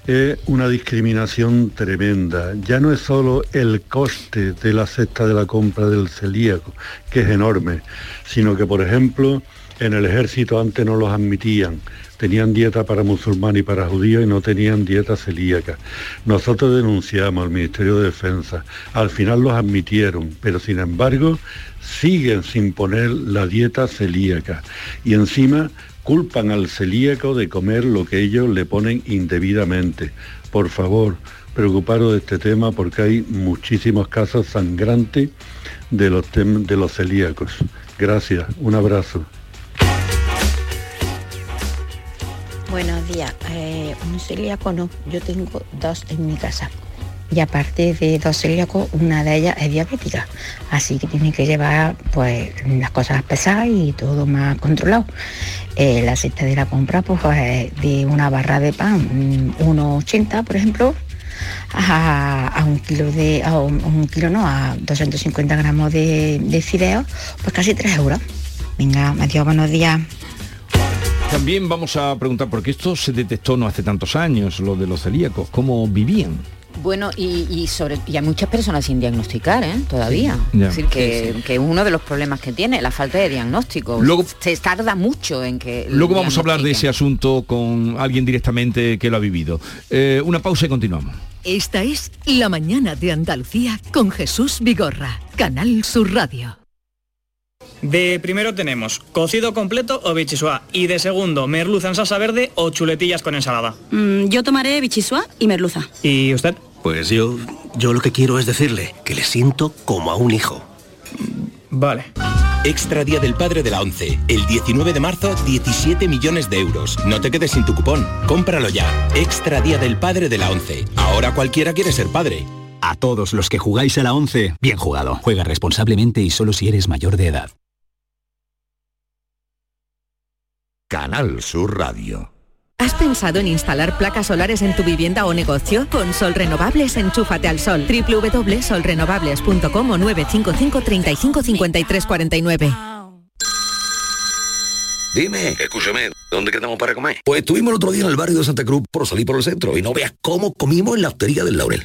Es 0.08 0.38
una 0.46 0.70
discriminación 0.70 1.68
tremenda. 1.68 2.54
Ya 2.66 2.80
no 2.80 2.90
es 2.90 3.00
solo 3.00 3.42
el 3.52 3.82
coste 3.82 4.52
de 4.54 4.72
la 4.72 4.86
cesta 4.86 5.26
de 5.26 5.34
la 5.34 5.44
compra 5.44 5.86
del 5.86 6.08
celíaco, 6.08 6.72
que 7.10 7.20
es 7.20 7.28
enorme, 7.28 7.82
sino 8.24 8.56
que, 8.56 8.64
por 8.64 8.80
ejemplo, 8.80 9.42
en 9.80 9.92
el 9.92 10.06
ejército 10.06 10.58
antes 10.58 10.86
no 10.86 10.96
los 10.96 11.10
admitían. 11.10 11.82
Tenían 12.16 12.54
dieta 12.54 12.84
para 12.84 13.02
musulmanes 13.02 13.60
y 13.60 13.62
para 13.64 13.86
judíos 13.86 14.24
y 14.24 14.26
no 14.26 14.40
tenían 14.40 14.86
dieta 14.86 15.14
celíaca. 15.14 15.76
Nosotros 16.24 16.74
denunciamos 16.74 17.44
al 17.44 17.50
Ministerio 17.50 17.98
de 17.98 18.06
Defensa. 18.06 18.64
Al 18.94 19.10
final 19.10 19.42
los 19.42 19.52
admitieron, 19.52 20.34
pero 20.40 20.58
sin 20.58 20.78
embargo 20.78 21.38
siguen 21.82 22.44
sin 22.44 22.72
poner 22.72 23.10
la 23.10 23.46
dieta 23.46 23.86
celíaca. 23.86 24.62
Y 25.04 25.12
encima 25.12 25.70
culpan 26.08 26.50
al 26.50 26.70
celíaco 26.70 27.34
de 27.34 27.50
comer 27.50 27.84
lo 27.84 28.06
que 28.06 28.18
ellos 28.22 28.48
le 28.48 28.64
ponen 28.64 29.02
indebidamente. 29.04 30.10
Por 30.50 30.70
favor, 30.70 31.18
preocuparos 31.52 32.12
de 32.12 32.18
este 32.20 32.38
tema 32.38 32.72
porque 32.72 33.02
hay 33.02 33.20
muchísimos 33.28 34.08
casos 34.08 34.46
sangrantes 34.46 35.28
de 35.90 36.08
los, 36.08 36.24
de 36.32 36.76
los 36.78 36.92
celíacos. 36.94 37.56
Gracias, 37.98 38.46
un 38.58 38.74
abrazo. 38.74 39.26
Buenos 42.70 43.06
días. 43.06 43.34
Eh, 43.50 43.94
un 44.10 44.18
celíaco 44.18 44.72
no, 44.72 44.88
yo 45.12 45.20
tengo 45.20 45.62
dos 45.78 46.06
en 46.08 46.26
mi 46.26 46.36
casa. 46.36 46.70
Y 47.30 47.40
aparte 47.40 47.94
de 47.94 48.18
dos 48.18 48.38
celíacos, 48.38 48.88
una 48.92 49.22
de 49.22 49.36
ellas 49.36 49.56
es 49.60 49.70
diabética. 49.70 50.26
Así 50.70 50.98
que 50.98 51.06
tiene 51.06 51.32
que 51.32 51.46
llevar 51.46 51.96
pues 52.12 52.50
las 52.66 52.90
cosas 52.90 53.22
pesadas 53.22 53.68
y 53.68 53.92
todo 53.92 54.24
más 54.26 54.56
controlado. 54.58 55.04
Eh, 55.76 56.02
la 56.02 56.16
cesta 56.16 56.44
de 56.44 56.56
la 56.56 56.66
compra 56.66 57.02
pues 57.02 57.20
es 57.36 57.74
de 57.80 58.06
una 58.06 58.30
barra 58.30 58.58
de 58.60 58.72
pan, 58.72 58.98
mm, 58.98 59.62
1,80 59.62 60.42
por 60.42 60.56
ejemplo, 60.56 60.94
a, 61.72 62.64
un 62.66 62.78
kilo 62.80 63.12
de, 63.12 63.42
a 63.44 63.58
un, 63.58 64.08
kilo 64.08 64.30
no, 64.30 64.46
a 64.46 64.76
250 64.80 65.56
gramos 65.56 65.92
de, 65.92 66.40
de 66.42 66.62
fideos, 66.62 67.06
pues 67.42 67.52
casi 67.52 67.74
3 67.74 67.96
euros. 67.96 68.18
Venga, 68.78 69.14
adiós, 69.20 69.44
buenos 69.44 69.70
días. 69.70 70.00
También 71.30 71.68
vamos 71.68 71.96
a 71.96 72.16
preguntar, 72.16 72.48
porque 72.48 72.70
esto 72.70 72.96
se 72.96 73.12
detectó 73.12 73.56
no 73.56 73.66
hace 73.66 73.82
tantos 73.82 74.16
años, 74.16 74.60
lo 74.60 74.76
de 74.76 74.86
los 74.86 75.02
celíacos, 75.02 75.48
cómo 75.50 75.86
vivían. 75.86 76.38
Bueno, 76.82 77.10
y, 77.16 77.46
y 77.50 77.66
sobre 77.66 77.98
y 78.06 78.16
hay 78.16 78.22
muchas 78.22 78.48
personas 78.48 78.84
sin 78.84 79.00
diagnosticar, 79.00 79.64
¿eh? 79.64 79.74
Todavía. 79.88 80.38
Sí. 80.52 80.62
Es 80.62 80.68
decir, 80.68 80.86
que, 80.86 81.42
que 81.44 81.58
uno 81.58 81.84
de 81.84 81.90
los 81.90 82.00
problemas 82.02 82.40
que 82.40 82.52
tiene, 82.52 82.80
la 82.80 82.90
falta 82.90 83.18
de 83.18 83.28
diagnóstico. 83.30 84.00
Luego- 84.00 84.24
se 84.38 84.56
tarda 84.58 84.94
mucho 84.94 85.42
en 85.42 85.58
que. 85.58 85.86
Luego 85.90 86.14
vamos 86.14 86.36
a 86.36 86.40
hablar 86.40 86.62
de 86.62 86.70
ese 86.70 86.88
asunto 86.88 87.44
con 87.46 87.96
alguien 87.98 88.24
directamente 88.24 88.98
que 88.98 89.10
lo 89.10 89.16
ha 89.16 89.20
vivido. 89.20 89.60
Eh, 89.90 90.22
una 90.24 90.38
pausa 90.40 90.66
y 90.66 90.68
continuamos. 90.68 91.14
Esta 91.44 91.82
es 91.82 92.12
La 92.26 92.48
mañana 92.48 92.94
de 92.94 93.12
Andalucía 93.12 93.80
con 93.92 94.10
Jesús 94.10 94.58
Vigorra, 94.60 95.20
Canal 95.36 95.82
Sur 95.84 96.12
Radio. 96.12 96.58
De 97.82 98.18
primero 98.20 98.54
tenemos 98.56 98.98
cocido 99.12 99.54
completo 99.54 100.00
o 100.04 100.12
bichisua 100.12 100.62
y 100.72 100.88
de 100.88 100.98
segundo 100.98 101.46
merluza 101.46 101.88
en 101.88 101.94
salsa 101.94 102.18
verde 102.18 102.50
o 102.56 102.70
chuletillas 102.70 103.22
con 103.22 103.36
ensalada. 103.36 103.76
Mm, 103.92 104.26
yo 104.26 104.42
tomaré 104.42 104.80
bichisua 104.80 105.24
y 105.38 105.46
merluza. 105.46 105.88
¿Y 106.02 106.34
usted? 106.34 106.56
Pues 106.88 107.10
yo, 107.10 107.36
yo 107.76 107.92
lo 107.92 108.00
que 108.00 108.12
quiero 108.12 108.38
es 108.38 108.46
decirle 108.46 108.94
que 109.04 109.14
le 109.14 109.22
siento 109.22 109.74
como 109.84 110.10
a 110.10 110.16
un 110.16 110.30
hijo. 110.30 110.64
Vale. 111.68 112.06
Extra 112.64 113.04
Día 113.04 113.20
del 113.20 113.34
Padre 113.34 113.62
de 113.62 113.70
la 113.70 113.82
ONCE. 113.82 114.18
El 114.26 114.46
19 114.46 114.94
de 114.94 114.98
marzo, 114.98 115.34
17 115.44 116.08
millones 116.08 116.48
de 116.48 116.60
euros. 116.60 116.96
No 117.04 117.20
te 117.20 117.30
quedes 117.30 117.50
sin 117.50 117.66
tu 117.66 117.74
cupón. 117.74 118.08
Cómpralo 118.26 118.70
ya. 118.70 119.10
Extra 119.14 119.60
Día 119.60 119.76
del 119.76 119.98
Padre 119.98 120.30
de 120.30 120.38
la 120.38 120.50
ONCE. 120.50 120.86
Ahora 120.96 121.34
cualquiera 121.34 121.74
quiere 121.74 121.92
ser 121.92 122.06
padre. 122.06 122.46
A 122.80 122.94
todos 122.94 123.34
los 123.34 123.50
que 123.50 123.58
jugáis 123.58 123.98
a 123.98 124.02
la 124.02 124.14
11, 124.14 124.54
bien 124.62 124.78
jugado. 124.78 125.16
Juega 125.16 125.44
responsablemente 125.44 126.22
y 126.22 126.30
solo 126.30 126.54
si 126.54 126.68
eres 126.68 126.88
mayor 126.88 127.18
de 127.18 127.26
edad. 127.26 127.50
Canal 130.88 131.42
Sur 131.42 131.76
Radio. 131.76 132.37
¿Has 132.80 132.94
pensado 132.94 133.40
en 133.40 133.48
instalar 133.48 133.98
placas 133.98 134.28
solares 134.28 134.62
en 134.62 134.76
tu 134.76 134.84
vivienda 134.84 135.26
o 135.26 135.34
negocio? 135.34 135.88
Con 135.90 136.14
Sol 136.14 136.32
Renovables, 136.32 136.96
enchúfate 136.96 137.48
al 137.48 137.58
sol. 137.58 137.84
www.solrenovables.com 137.88 139.90
o 139.90 139.98
955 139.98 140.80
35 140.80 141.42
53 141.42 142.06
49. 142.06 142.72
Dime, 145.14 145.48
escúchame, 145.58 146.10
¿dónde 146.30 146.52
quedamos 146.52 146.78
para 146.78 146.94
comer? 146.94 147.16
Pues 147.24 147.40
estuvimos 147.40 147.72
el 147.72 147.76
otro 147.76 147.90
día 147.90 148.04
en 148.04 148.10
el 148.10 148.16
barrio 148.16 148.38
de 148.38 148.44
Santa 148.44 148.64
Cruz 148.64 148.82
por 148.92 149.08
salir 149.08 149.26
por 149.26 149.34
el 149.36 149.42
centro 149.42 149.76
y 149.76 149.82
no 149.82 149.92
veas 149.92 150.14
cómo 150.20 150.54
comimos 150.54 150.94
en 150.94 151.02
la 151.02 151.08
hostería 151.08 151.42
del 151.44 151.56
Laurel. 151.56 151.84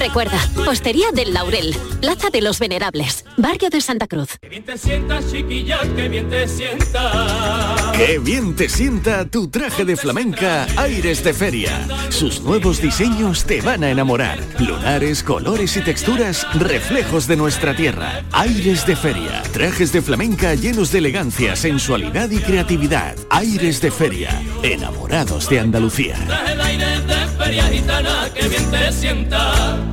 Recuerda, 0.00 0.40
Hostería 0.66 1.12
del 1.12 1.34
Laurel, 1.34 1.76
Plaza 2.00 2.30
de 2.30 2.40
los 2.40 2.58
Venerables, 2.58 3.26
Barrio 3.36 3.68
de 3.68 3.82
Santa 3.82 4.06
Cruz. 4.06 4.38
bien 4.48 4.64
te 4.64 4.78
sienta, 4.78 5.20
chiquilla, 5.30 5.78
que 5.94 6.08
bien 6.08 6.30
te 6.30 6.48
sienta. 6.48 7.92
Qué 7.94 8.18
bien 8.18 8.56
te 8.56 8.70
sienta 8.70 9.26
tu 9.26 9.48
traje 9.48 9.84
de 9.84 9.98
flamenca 9.98 10.66
Aires 10.78 11.22
de 11.22 11.34
Feria. 11.34 11.86
Sus 12.08 12.40
nuevos 12.40 12.80
diseños 12.80 13.44
te 13.44 13.60
van 13.60 13.84
a 13.84 13.90
enamorar. 13.90 14.38
Lunares, 14.58 15.22
colores 15.22 15.76
y 15.76 15.82
texturas, 15.82 16.46
reflejos 16.54 17.26
de 17.26 17.36
nuestra 17.36 17.76
tierra. 17.76 18.24
Aires 18.32 18.86
de 18.86 18.96
Feria. 18.96 19.42
Trajes 19.52 19.92
de 19.92 20.00
flamenca 20.00 20.54
llenos 20.54 20.92
de 20.92 20.98
elegancia, 21.00 21.54
sensualidad 21.56 22.30
y 22.30 22.38
creatividad. 22.38 23.16
Aires 23.28 23.82
de 23.82 23.90
Feria. 23.90 24.30
Enamorados 24.62 25.46
de 25.50 25.60
Andalucía. 25.60 26.16
El 26.50 26.58
aire 26.58 27.00
de 27.00 27.26
feria 27.36 27.64
gitana, 27.64 28.30
que 28.34 28.48
bien 28.48 28.70
te 28.70 28.92
sienta. 28.92 29.89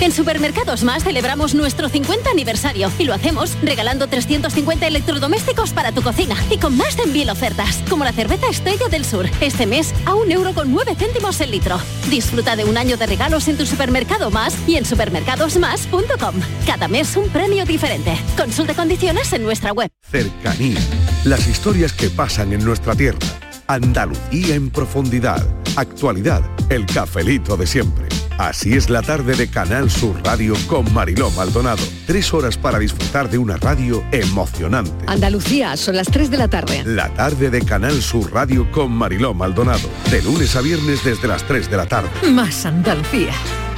En 0.00 0.12
Supermercados 0.12 0.82
Más 0.82 1.04
celebramos 1.04 1.54
nuestro 1.54 1.90
50 1.90 2.30
aniversario 2.30 2.90
y 2.98 3.04
lo 3.04 3.12
hacemos 3.12 3.56
regalando 3.62 4.06
350 4.06 4.86
electrodomésticos 4.86 5.72
para 5.74 5.92
tu 5.92 6.00
cocina 6.00 6.34
y 6.50 6.56
con 6.56 6.74
más 6.74 6.96
de 6.96 7.06
mil 7.06 7.28
ofertas, 7.28 7.82
como 7.88 8.04
la 8.04 8.12
cerveza 8.12 8.48
Estrella 8.48 8.88
del 8.88 9.04
Sur, 9.04 9.26
este 9.42 9.66
mes 9.66 9.94
a 10.06 10.14
un 10.14 10.32
euro 10.32 10.54
con 10.54 10.72
9 10.72 10.94
céntimos 10.96 11.38
el 11.42 11.50
litro. 11.50 11.78
Disfruta 12.08 12.56
de 12.56 12.64
un 12.64 12.78
año 12.78 12.96
de 12.96 13.06
regalos 13.06 13.46
en 13.48 13.58
tu 13.58 13.66
supermercado 13.66 14.30
más 14.30 14.56
y 14.66 14.76
en 14.76 14.86
supermercadosmás.com. 14.86 16.34
Cada 16.66 16.88
mes 16.88 17.16
un 17.18 17.28
premio 17.28 17.66
diferente. 17.66 18.16
Consulta 18.38 18.74
condiciones 18.74 19.30
en 19.34 19.42
nuestra 19.42 19.72
web. 19.72 19.90
Cercanía. 20.10 20.80
Las 21.24 21.46
historias 21.46 21.92
que 21.92 22.08
pasan 22.08 22.54
en 22.54 22.64
nuestra 22.64 22.94
tierra. 22.94 23.18
Andalucía 23.66 24.54
en 24.54 24.70
profundidad. 24.70 25.46
Actualidad. 25.76 26.42
El 26.70 26.86
cafelito 26.86 27.58
de 27.58 27.66
siempre. 27.66 28.19
Así 28.40 28.72
es 28.72 28.88
la 28.88 29.02
tarde 29.02 29.36
de 29.36 29.50
Canal 29.50 29.90
Sur 29.90 30.18
Radio 30.24 30.54
con 30.66 30.90
Mariló 30.94 31.30
Maldonado. 31.32 31.82
Tres 32.06 32.32
horas 32.32 32.56
para 32.56 32.78
disfrutar 32.78 33.28
de 33.28 33.36
una 33.36 33.58
radio 33.58 34.02
emocionante. 34.12 35.04
Andalucía, 35.08 35.76
son 35.76 35.96
las 35.96 36.06
3 36.10 36.30
de 36.30 36.38
la 36.38 36.48
tarde. 36.48 36.82
La 36.86 37.12
tarde 37.12 37.50
de 37.50 37.60
Canal 37.60 38.00
Sur 38.00 38.32
Radio 38.32 38.72
con 38.72 38.92
Mariló 38.92 39.34
Maldonado. 39.34 39.86
De 40.10 40.22
lunes 40.22 40.56
a 40.56 40.62
viernes 40.62 41.04
desde 41.04 41.28
las 41.28 41.44
3 41.44 41.70
de 41.70 41.76
la 41.76 41.84
tarde. 41.84 42.08
Más 42.30 42.64
Andalucía, 42.64 43.34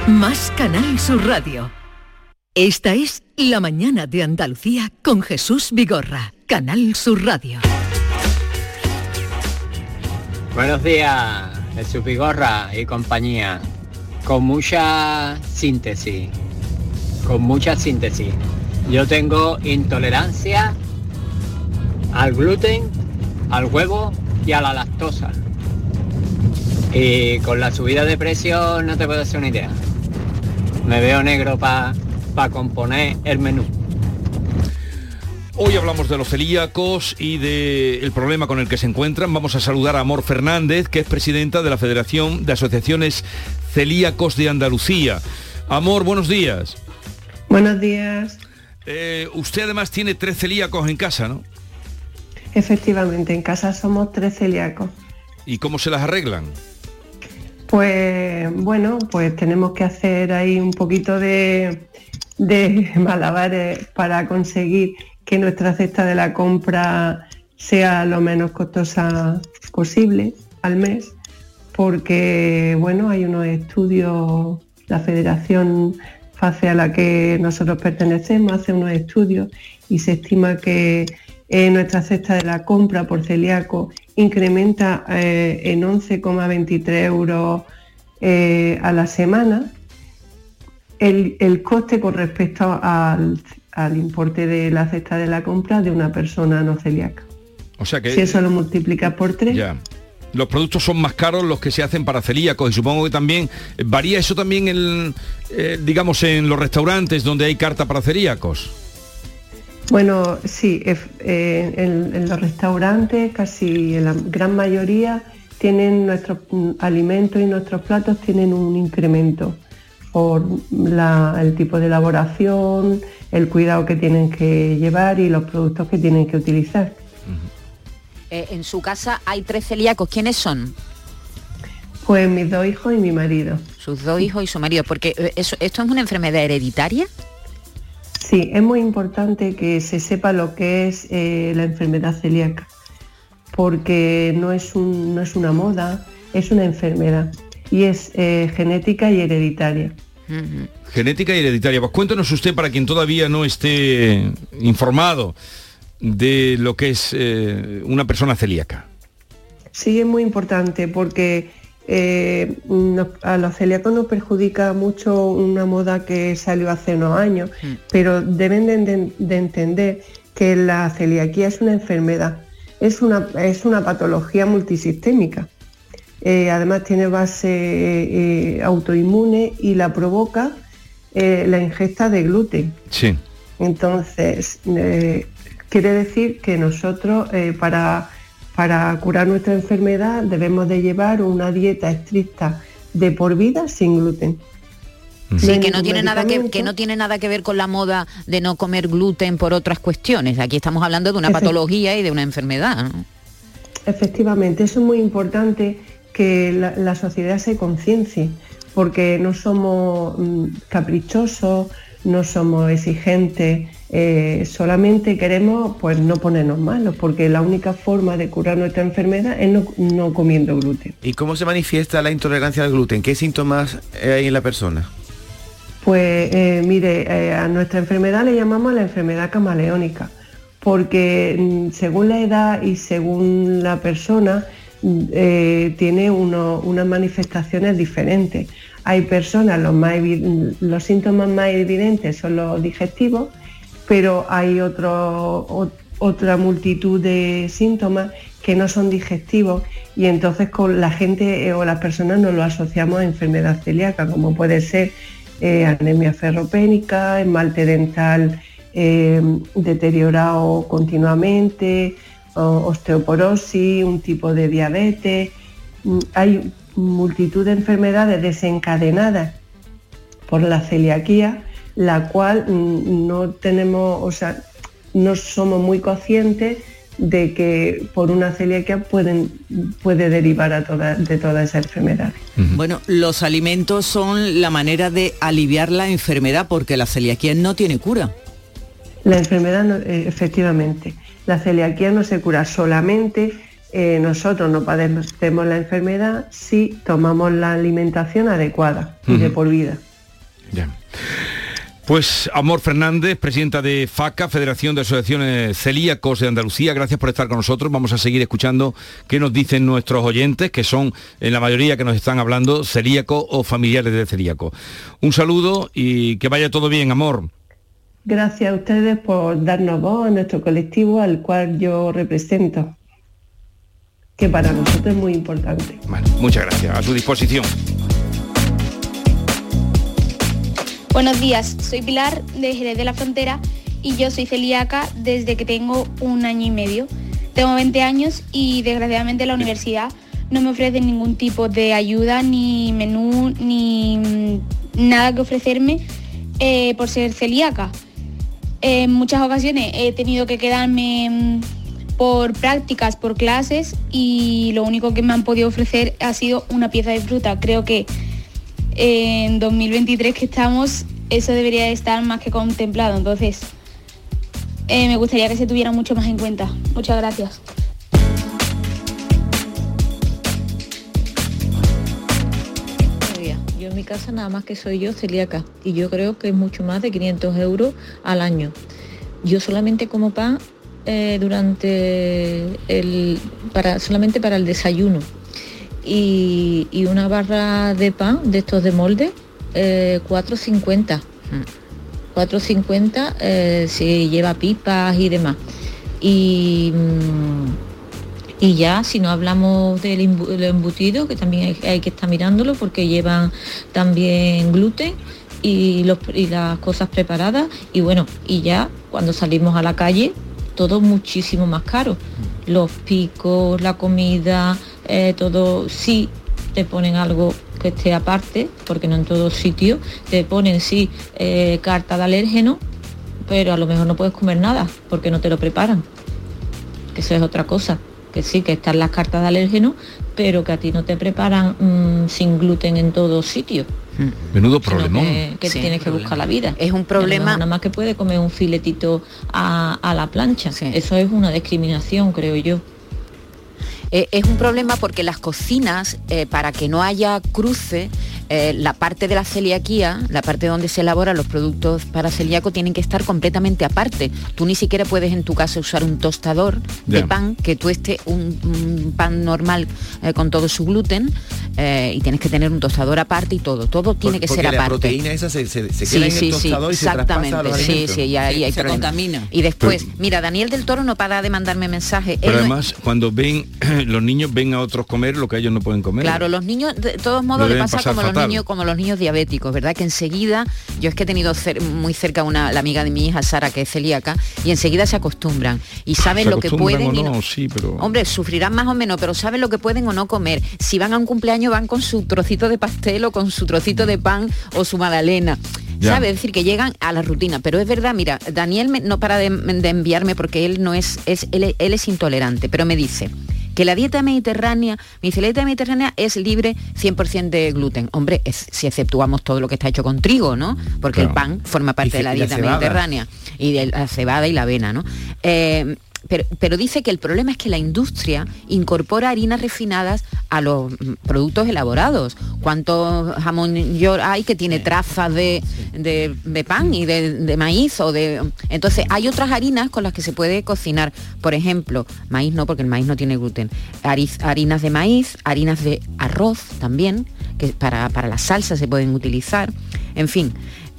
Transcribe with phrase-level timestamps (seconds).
[0.07, 1.69] más Canal Sur Radio.
[2.55, 7.59] Esta es La mañana de Andalucía con Jesús Vigorra, Canal Sur Radio.
[10.55, 13.59] Buenos días, Jesús Vigorra y compañía.
[14.23, 16.29] Con mucha síntesis.
[17.27, 18.33] Con mucha síntesis.
[18.89, 20.73] Yo tengo intolerancia
[22.13, 22.89] al gluten,
[23.49, 24.11] al huevo
[24.45, 25.31] y a la lactosa.
[26.93, 29.69] Y con la subida de precio no te puedo hacer una idea.
[30.85, 31.93] Me veo negro para
[32.51, 33.65] componer el menú.
[35.55, 39.33] Hoy hablamos de los celíacos y del problema con el que se encuentran.
[39.33, 43.23] Vamos a saludar a Amor Fernández, que es presidenta de la Federación de Asociaciones
[43.73, 45.19] Celíacos de Andalucía.
[45.67, 46.77] Amor, buenos días.
[47.49, 48.37] Buenos días.
[48.85, 51.43] Eh, usted además tiene tres celíacos en casa, ¿no?
[52.53, 54.89] Efectivamente, en casa somos tres celíacos.
[55.47, 56.45] ¿Y cómo se las arreglan?
[57.65, 61.89] Pues bueno, pues tenemos que hacer ahí un poquito de,
[62.37, 64.93] de malabares para conseguir
[65.25, 71.13] que nuestra cesta de la compra sea lo menos costosa posible al mes,
[71.75, 75.95] porque bueno, hay unos estudios, la federación
[76.33, 79.49] FACE a la que nosotros pertenecemos hace unos estudios
[79.89, 81.05] y se estima que
[81.49, 87.63] eh, nuestra cesta de la compra por celíaco incrementa eh, en 11,23 euros
[88.21, 89.71] eh, a la semana
[90.99, 93.39] el, el coste con respecto al,
[93.71, 97.23] al importe de la cesta de la compra de una persona no celíaca.
[97.79, 98.11] O sea que...
[98.11, 99.75] Si eso lo multiplica por tres, Ya.
[100.33, 103.49] Los productos son más caros los que se hacen para celíacos y supongo que también
[103.77, 105.13] eh, varía eso también en,
[105.51, 108.71] eh, digamos, en los restaurantes donde hay carta para celíacos.
[109.91, 115.23] Bueno, sí, eh, en, en los restaurantes casi en la gran mayoría
[115.59, 119.55] tienen nuestros mm, alimentos y nuestros platos tienen un incremento
[120.11, 125.87] por la- el tipo de elaboración, el cuidado que tienen que llevar y los productos
[125.89, 126.93] que tienen que utilizar.
[128.33, 130.09] Eh, en su casa hay tres celíacos.
[130.09, 130.73] ¿Quiénes son?
[132.07, 133.59] Pues mis dos hijos y mi marido.
[133.77, 134.83] Sus dos hijos y su marido.
[134.83, 137.05] Porque eh, eso, esto es una enfermedad hereditaria.
[138.19, 142.67] Sí, es muy importante que se sepa lo que es eh, la enfermedad celíaca,
[143.55, 147.31] porque no es, un- no es una moda, es una enfermedad
[147.69, 149.93] y es eh, genética y hereditaria.
[150.91, 151.79] Genética y hereditaria.
[151.81, 155.35] Pues cuéntanos usted para quien todavía no esté informado
[156.03, 158.85] de lo que es eh, una persona celíaca.
[159.71, 161.49] Sí, es muy importante porque
[161.87, 167.49] eh, nos- a los celíacos nos perjudica mucho una moda que salió hace unos años,
[167.89, 170.01] pero deben de, enten- de entender
[170.35, 172.41] que la celiaquía es una enfermedad,
[172.81, 175.47] es una, es una patología multisistémica.
[176.21, 180.51] Eh, además tiene base eh, autoinmune y la provoca
[181.13, 182.73] eh, la ingesta de gluten.
[182.89, 183.15] Sí.
[183.59, 185.27] Entonces, eh,
[185.73, 188.11] quiere decir que nosotros eh, para,
[188.55, 192.61] para curar nuestra enfermedad debemos de llevar una dieta estricta
[192.93, 194.37] de por vida sin gluten.
[195.35, 198.05] Sí, que no tiene nada que, que no tiene nada que ver con la moda
[198.27, 200.37] de no comer gluten por otras cuestiones.
[200.37, 202.91] Aquí estamos hablando de una patología y de una enfermedad.
[202.91, 203.05] ¿no?
[203.87, 205.79] Efectivamente, eso es muy importante
[206.13, 208.29] que la, la sociedad se conciencie,
[208.75, 211.71] porque no somos mm, caprichosos,
[212.03, 218.27] no somos exigentes, eh, solamente queremos pues no ponernos malos, porque la única forma de
[218.27, 220.95] curar nuestra enfermedad es no, no comiendo gluten.
[221.03, 223.03] ¿Y cómo se manifiesta la intolerancia al gluten?
[223.03, 224.89] ¿Qué síntomas hay en la persona?
[225.85, 230.09] Pues eh, mire, eh, a nuestra enfermedad le llamamos la enfermedad camaleónica,
[230.59, 234.45] porque mm, según la edad y según la persona
[234.81, 235.05] mm,
[235.77, 238.47] tiene uno- unas manifestaciones diferentes.
[238.85, 239.95] Hay personas, los, más
[240.61, 243.29] los síntomas más evidentes son los digestivos,
[243.87, 248.11] pero hay otro- ot- otra multitud de síntomas
[248.41, 249.63] que no son digestivos
[249.95, 254.07] y entonces con la gente eh, o las personas nos lo asociamos a enfermedad celíaca,
[254.07, 254.91] como puede ser
[255.41, 258.41] eh, anemia ferropénica, esmalte dental
[258.73, 259.21] eh,
[259.55, 261.95] deteriorado continuamente,
[262.35, 265.29] osteoporosis, un tipo de diabetes.
[265.83, 269.35] Mm, Hay multitud de enfermedades desencadenadas
[270.29, 271.43] por la celiaquía,
[271.75, 274.43] la cual mm, no tenemos, o sea,
[274.93, 276.57] no somos muy conscientes
[276.99, 279.31] de que por una celiaquia pueden,
[279.81, 282.13] puede derivar a toda, de toda esa enfermedad.
[282.55, 287.79] Bueno, los alimentos son la manera de aliviar la enfermedad porque la celiaquía no tiene
[287.79, 288.11] cura.
[289.03, 290.93] La enfermedad, no- eh, efectivamente,
[291.25, 293.33] la celiaquía no se cura solamente,
[293.71, 299.77] eh, nosotros no padecemos la enfermedad si tomamos la alimentación adecuada y de por vida.
[301.85, 307.27] Pues Amor Fernández, presidenta de FACA, Federación de Asociaciones Celíacos de Andalucía, gracias por estar
[307.27, 307.69] con nosotros.
[307.69, 308.73] Vamos a seguir escuchando
[309.07, 313.25] qué nos dicen nuestros oyentes, que son en la mayoría que nos están hablando celíacos
[313.29, 314.53] o familiares de celíacos.
[315.01, 317.29] Un saludo y que vaya todo bien, Amor.
[318.05, 322.77] Gracias a ustedes por darnos voz a nuestro colectivo al cual yo represento,
[324.15, 325.79] que para nosotros es muy importante.
[325.89, 326.77] Bueno, muchas gracias.
[326.77, 327.43] A su disposición.
[330.93, 333.39] Buenos días, soy Pilar de Jerez de la Frontera
[333.81, 336.87] y yo soy celíaca desde que tengo un año y medio.
[337.33, 339.91] Tengo 20 años y desgraciadamente la universidad
[340.29, 345.79] no me ofrece ningún tipo de ayuda, ni menú, ni mm, nada que ofrecerme
[346.37, 347.71] eh, por ser celíaca.
[348.61, 351.41] En muchas ocasiones he tenido que quedarme mm,
[351.97, 356.69] por prácticas, por clases y lo único que me han podido ofrecer ha sido una
[356.69, 357.39] pieza de fruta.
[357.39, 357.87] Creo que
[358.75, 362.97] en 2023 que estamos, eso debería de estar más que contemplado.
[362.97, 363.41] Entonces,
[364.67, 366.51] eh, me gustaría que se tuviera mucho más en cuenta.
[366.73, 367.41] Muchas gracias.
[373.59, 376.33] Yo en mi casa nada más que soy yo celíaca y yo creo que es
[376.33, 378.51] mucho más de 500 euros al año.
[379.23, 380.37] Yo solamente como pan
[380.85, 383.17] eh, durante el
[383.53, 384.99] para solamente para el desayuno
[385.85, 389.11] y, una barra de pan de estos de molde
[389.53, 391.01] eh, 4.50
[392.15, 395.35] 4.50 eh, si lleva pipas y demás
[395.99, 397.73] y mm,
[398.39, 402.89] y ya, si no hablamos del embutido, que también hay, hay que estar mirándolo porque
[402.89, 403.31] llevan
[403.71, 404.95] también gluten
[405.41, 407.47] y, los- y las cosas preparadas.
[407.71, 410.11] Y bueno, y ya cuando salimos a la calle,
[410.55, 411.95] todo muchísimo más caro.
[412.45, 416.09] Los picos, la comida, eh, todo, sí
[416.53, 421.59] te ponen algo que esté aparte, porque no en todos sitios, te ponen sí eh,
[421.61, 422.59] carta de alérgeno,
[423.27, 425.83] pero a lo mejor no puedes comer nada porque no te lo preparan
[426.93, 427.79] que eso es otra cosa,
[428.13, 429.73] que sí, que están las cartas de alérgeno,
[430.15, 433.65] pero que a ti no te preparan mm, sin gluten en todos sitios.
[434.33, 435.03] Menudo sino problemón.
[435.03, 436.53] Que, que Sí, tienes que buscar la vida.
[436.59, 440.51] Es un problema- Nada más que puede comer un filetito a, a la plancha.
[440.51, 442.59] Eso es una discriminación, creo yo.
[443.95, 447.91] Eh, es un problema porque las cocinas, eh, para que no haya cruce,
[448.29, 452.49] eh, la parte de la celiaquía, la parte donde se elaboran los productos para celíaco,
[452.51, 454.09] tienen que estar completamente aparte.
[454.33, 458.39] Tú ni siquiera puedes en tu casa usar un tostador de pan que tueste un,
[458.43, 459.67] un pan normal
[460.01, 461.13] eh, con todo su gluten
[461.57, 463.67] eh, y tienes que tener un tostador aparte y todo.
[463.67, 464.69] Todo tiene que Porque ser la aparte.
[464.87, 467.39] proteína esa se, se, se Sí, queda en sí, el sí, tostador y se traspasa
[467.39, 468.81] a los exactamente, sí, sí, y ahí hay Se problema.
[468.87, 469.27] contamina.
[469.29, 472.17] Y después, mira, Daniel del Toro no para de mandarme mensajes.
[472.19, 473.45] Pero Él no- además, cuando ven
[473.85, 476.03] los niños ven a otros comer lo que ellos no pueden comer.
[476.05, 479.53] Claro, los niños de todos modos le pasa como los niños, como los niños diabéticos,
[479.53, 479.75] ¿verdad?
[479.75, 480.45] Que enseguida,
[480.79, 483.49] yo es que he tenido cer- muy cerca una, la amiga de mi hija, Sara,
[483.51, 484.15] que es celíaca,
[484.45, 487.13] y enseguida se acostumbran y saben ¿Se lo que pueden o y no.
[487.15, 487.21] no?
[487.21, 487.75] Sí, pero...
[487.77, 490.41] Hombre, sufrirán más o menos, pero saben lo que pueden o no comer.
[490.59, 493.85] Si van a un cumpleaños van con su trocito de pastel o con su trocito
[493.85, 495.37] de pan o su magdalena.
[495.79, 495.95] Ya.
[495.95, 496.09] ¿Sabe?
[496.09, 497.39] Es decir, que llegan a la rutina.
[497.39, 500.99] Pero es verdad, mira, Daniel me- no para de, de enviarme porque él no es,
[501.05, 503.09] es él, él es intolerante, pero me dice
[503.55, 507.89] que la dieta mediterránea, mi dice, la dieta mediterránea es libre 100% de gluten.
[507.91, 510.57] Hombre, es- si exceptuamos todo lo que está hecho con trigo, ¿no?
[510.81, 514.33] Porque el pan forma parte Y de la dieta mediterránea y de la cebada y
[514.33, 514.83] la avena, ¿no?
[515.21, 515.75] Eh,
[516.09, 520.71] pero, pero dice que el problema es que la industria incorpora harinas refinadas a los
[520.73, 522.17] mm, productos elaborados.
[522.41, 525.41] ¿Cuánto jamón york hay que tiene trazas de,
[525.73, 527.79] de- de pan y de, de maíz?
[527.79, 530.91] o de Entonces hay otras harinas con las que se puede cocinar.
[531.21, 533.49] Por ejemplo, maíz no, porque el maíz no tiene gluten.
[533.83, 538.93] Hariz- harinas de maíz, harinas de arroz también, que para, para la salsa se pueden
[538.93, 539.51] utilizar.
[539.95, 540.33] En fin,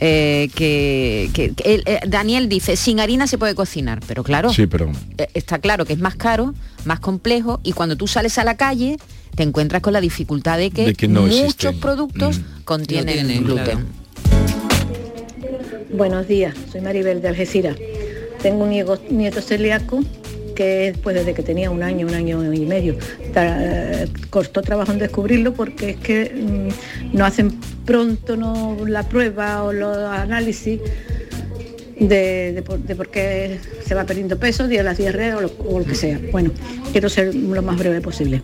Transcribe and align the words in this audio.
eh, 0.07 0.51
que, 0.55 1.31
que- 1.33 1.55
que 1.55 1.75
él, 1.77 1.83
eh, 1.87 2.01
Daniel 2.07 2.47
dice, 2.49 2.77
sin 2.77 3.01
harina 3.01 3.27
se 3.27 3.39
puede 3.39 3.55
cocinar, 3.55 4.01
pero 4.07 4.23
claro, 4.23 4.53
Sí, 4.53 4.67
pero... 4.67 4.93
eh, 5.17 5.29
está 5.33 5.59
claro 5.61 5.87
que 5.87 5.95
es 5.95 5.99
más 5.99 6.15
caro, 6.15 6.53
más 6.85 7.01
complejo 7.01 7.59
y 7.63 7.73
cuando 7.73 7.97
tú 7.97 8.07
sales 8.07 8.37
a 8.37 8.45
la 8.45 8.57
calle 8.59 8.99
te 9.35 9.43
encuentras 9.45 9.81
con 9.81 9.95
la 9.95 10.03
dificultad 10.03 10.59
de 10.59 10.71
que, 10.71 10.85
De 10.85 10.95
que 10.95 11.09
no 11.09 11.23
muchos 11.23 11.39
existen. 11.41 11.81
productos 11.81 12.41
contienen 12.67 13.15
tienen, 13.15 13.45
gluten. 13.45 13.65
claro. 13.65 13.81
Buenos 15.93 16.29
días, 16.29 16.55
soy 16.71 16.81
Maribel 16.83 17.23
de 17.23 17.29
Algeciras. 17.29 17.77
Tengo 18.43 18.65
un 18.65 18.71
nieto 19.17 19.41
celíaco 19.41 20.03
que 20.55 20.95
pues 21.03 21.17
desde 21.17 21.35
que 21.35 21.43
tenía 21.43 21.71
un 21.71 21.83
año, 21.83 22.07
un 22.07 22.15
año 22.15 22.53
y 22.53 22.67
medio, 22.67 22.97
eh, 23.35 24.07
costó 24.31 24.63
trabajo 24.63 24.93
en 24.93 24.99
descubrirlo 24.99 25.53
porque 25.55 25.91
es 25.91 25.97
que 25.97 26.33
mm, 26.35 27.17
no 27.17 27.25
hacen 27.25 27.53
pronto 27.85 28.37
no 28.37 28.77
la 28.87 29.03
prueba 29.03 29.63
o 29.65 29.73
los 29.73 29.97
análisis 29.97 30.81
de, 31.99 32.53
de 32.87 32.95
por, 32.95 33.09
qué 33.09 33.59
se 33.85 33.95
va 33.95 34.05
perdiendo 34.05 34.39
peso, 34.39 34.67
de 34.67 34.83
las 34.83 34.99
diarreas 34.99 35.37
o 35.37 35.41
lo, 35.43 35.53
o 35.69 35.79
lo 35.79 35.85
que 35.85 35.95
sea. 35.95 36.21
Bueno, 36.33 36.51
quiero 36.93 37.09
ser 37.09 37.35
lo 37.35 37.63
más 37.63 37.79
breve 37.79 38.01
posible. 38.01 38.43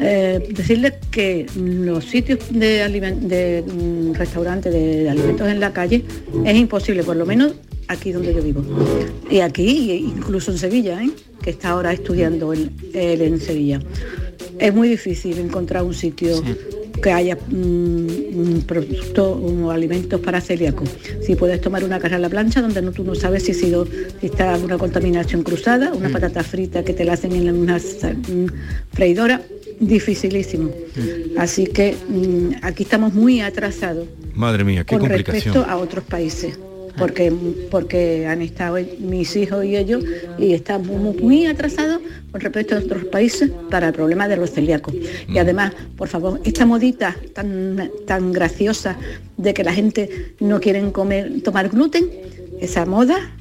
Eh, 0.00 0.48
decirles 0.50 0.94
que 1.10 1.46
los 1.56 2.04
sitios 2.04 2.40
de, 2.50 2.88
de 3.20 3.64
mm, 3.66 4.14
restaurantes 4.14 4.72
de 4.72 5.10
alimentos 5.10 5.48
en 5.48 5.60
la 5.60 5.72
calle 5.72 6.04
es 6.44 6.56
imposible, 6.56 7.02
por 7.02 7.16
lo 7.16 7.26
menos 7.26 7.54
aquí 7.88 8.12
donde 8.12 8.34
yo 8.34 8.42
vivo. 8.42 8.62
Y 9.30 9.40
aquí, 9.40 9.92
incluso 9.92 10.52
en 10.52 10.58
Sevilla, 10.58 11.02
¿eh? 11.02 11.10
que 11.42 11.50
está 11.50 11.70
ahora 11.70 11.92
estudiando 11.92 12.52
él, 12.52 12.70
él 12.94 13.22
en 13.22 13.40
Sevilla. 13.40 13.80
Es 14.58 14.74
muy 14.74 14.88
difícil 14.88 15.38
encontrar 15.38 15.84
un 15.84 15.94
sitio 15.94 16.42
que 17.02 17.12
haya 17.12 17.36
mm, 17.36 17.50
un 17.54 18.64
producto 18.66 19.30
o 19.30 19.70
alimentos 19.70 20.20
para 20.20 20.40
celíacos. 20.40 20.90
Si 21.22 21.36
puedes 21.36 21.60
tomar 21.60 21.84
una 21.84 21.98
carne 21.98 22.16
a 22.16 22.20
la 22.20 22.28
plancha 22.28 22.60
donde 22.60 22.82
no, 22.82 22.92
tú 22.92 23.04
no 23.04 23.14
sabes 23.14 23.44
si, 23.44 23.54
sido, 23.54 23.86
si 24.20 24.26
está 24.26 24.54
alguna 24.54 24.78
contaminación 24.78 25.42
cruzada, 25.42 25.92
una 25.92 26.08
patata 26.08 26.42
frita 26.42 26.84
que 26.84 26.92
te 26.92 27.04
la 27.04 27.12
hacen 27.12 27.32
en 27.32 27.56
una 27.56 27.76
mm, 27.78 28.46
freidora, 28.92 29.40
dificilísimo. 29.80 30.70
Así 31.36 31.68
que 31.68 31.94
mm, 32.08 32.56
aquí 32.62 32.82
estamos 32.82 33.14
muy 33.14 33.40
atrasados 33.40 34.08
Madre 34.34 34.62
mía, 34.62 34.84
qué 34.84 34.96
con 34.96 35.00
complicación. 35.00 35.54
respecto 35.54 35.70
a 35.70 35.76
otros 35.76 36.04
países. 36.04 36.58
Porque, 36.98 37.32
porque 37.70 38.26
han 38.26 38.42
estado 38.42 38.78
mis 38.98 39.36
hijos 39.36 39.64
y 39.64 39.76
ellos 39.76 40.04
y 40.38 40.52
estamos 40.52 41.16
muy, 41.20 41.46
atrasados 41.46 42.00
con 42.30 42.40
respecto 42.40 42.74
a 42.74 42.78
otros 42.78 43.04
países 43.06 43.50
para 43.70 43.88
el 43.88 43.94
problema 43.94 44.28
de 44.28 44.36
los 44.36 44.50
celíacos. 44.50 44.94
Mm. 44.94 45.34
Y 45.34 45.38
además, 45.38 45.72
por 45.96 46.08
favor, 46.08 46.40
esta 46.44 46.66
modita 46.66 47.16
tan, 47.34 47.90
tan 48.06 48.32
graciosa 48.32 48.96
de 49.36 49.54
que 49.54 49.64
la 49.64 49.72
gente 49.72 50.34
no 50.40 50.60
quieren 50.60 50.90
comer, 50.90 51.42
tomar 51.42 51.68
gluten, 51.68 52.08
esa 52.60 52.84
moda 52.84 53.32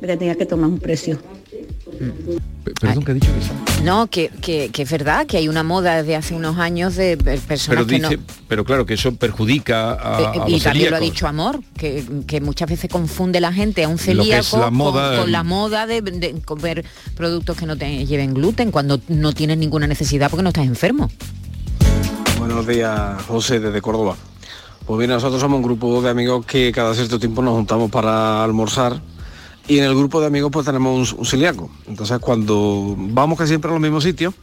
tenía 0.00 0.34
que 0.34 0.46
tomar 0.46 0.70
un 0.70 0.78
precio. 0.78 1.18
Perdón, 2.80 3.04
que 3.04 3.10
ha 3.12 3.14
dicho 3.14 3.32
que 3.34 3.40
sí. 3.42 3.82
No, 3.84 4.08
que, 4.08 4.28
que- 4.42 4.70
que 4.70 4.82
es 4.82 4.90
verdad 4.90 5.26
que 5.26 5.36
hay 5.38 5.48
una 5.48 5.62
moda 5.62 5.96
desde 6.02 6.16
hace 6.16 6.34
unos 6.34 6.58
años 6.58 6.96
de 6.96 7.16
personas 7.16 7.66
Pero 7.68 7.86
que 7.86 7.98
no... 7.98 8.08
pero 8.46 8.64
claro 8.64 8.84
que 8.86 8.94
eso 8.94 9.14
perjudica 9.14 9.92
a, 9.92 10.20
Eh, 10.20 10.40
a 10.44 10.48
y 10.48 10.52
los 10.52 10.62
también 10.64 10.90
lo 10.90 10.96
ha 10.96 11.00
dicho 11.00 11.26
Amor, 11.26 11.60
que, 11.76 12.04
que 12.26 12.40
muchas 12.40 12.68
veces 12.68 12.90
confunde 12.90 13.40
la 13.40 13.52
gente 13.52 13.84
a 13.84 13.88
un 13.88 13.98
celíaco 13.98 14.58
la 14.58 14.64
con- 14.66 14.74
moda, 14.74 15.18
con, 15.20 15.32
la 15.32 15.42
moda 15.44 15.86
de, 15.86 16.02
de 16.02 16.40
comer 16.44 16.84
productos 17.16 17.56
que 17.56 17.66
no 17.66 17.76
te 17.76 18.04
lleven 18.06 18.34
gluten 18.34 18.70
cuando 18.70 19.00
no 19.08 19.32
tienes 19.32 19.56
ninguna 19.58 19.86
necesidad 19.86 20.28
porque 20.30 20.42
no 20.42 20.50
estás 20.50 20.66
enfermo. 20.66 21.10
Buenos 22.38 22.66
días, 22.66 23.22
José, 23.26 23.60
desde 23.60 23.80
Córdoba. 23.80 24.16
Pues 24.86 24.98
bien, 24.98 25.10
nosotros 25.10 25.40
somos 25.40 25.56
un 25.58 25.62
grupo 25.62 26.00
de 26.00 26.10
amigos 26.10 26.46
que 26.46 26.72
cada 26.72 26.94
cierto 26.94 27.18
tiempo 27.18 27.42
nos 27.42 27.54
juntamos 27.54 27.90
para 27.90 28.42
almorzar 28.44 29.00
y 29.68 29.78
en 29.78 29.84
el 29.84 29.94
grupo 29.94 30.20
de 30.20 30.26
amigos 30.26 30.50
pues 30.50 30.66
tenemos 30.66 31.12
un, 31.12 31.20
un 31.20 31.26
celíaco. 31.26 31.70
Entonces 31.86 32.18
cuando 32.18 32.96
vamos 32.98 33.38
que 33.38 33.46
siempre 33.46 33.70
a 33.70 33.72
los 33.74 33.80
mismos 33.80 34.02
sitios, 34.02 34.34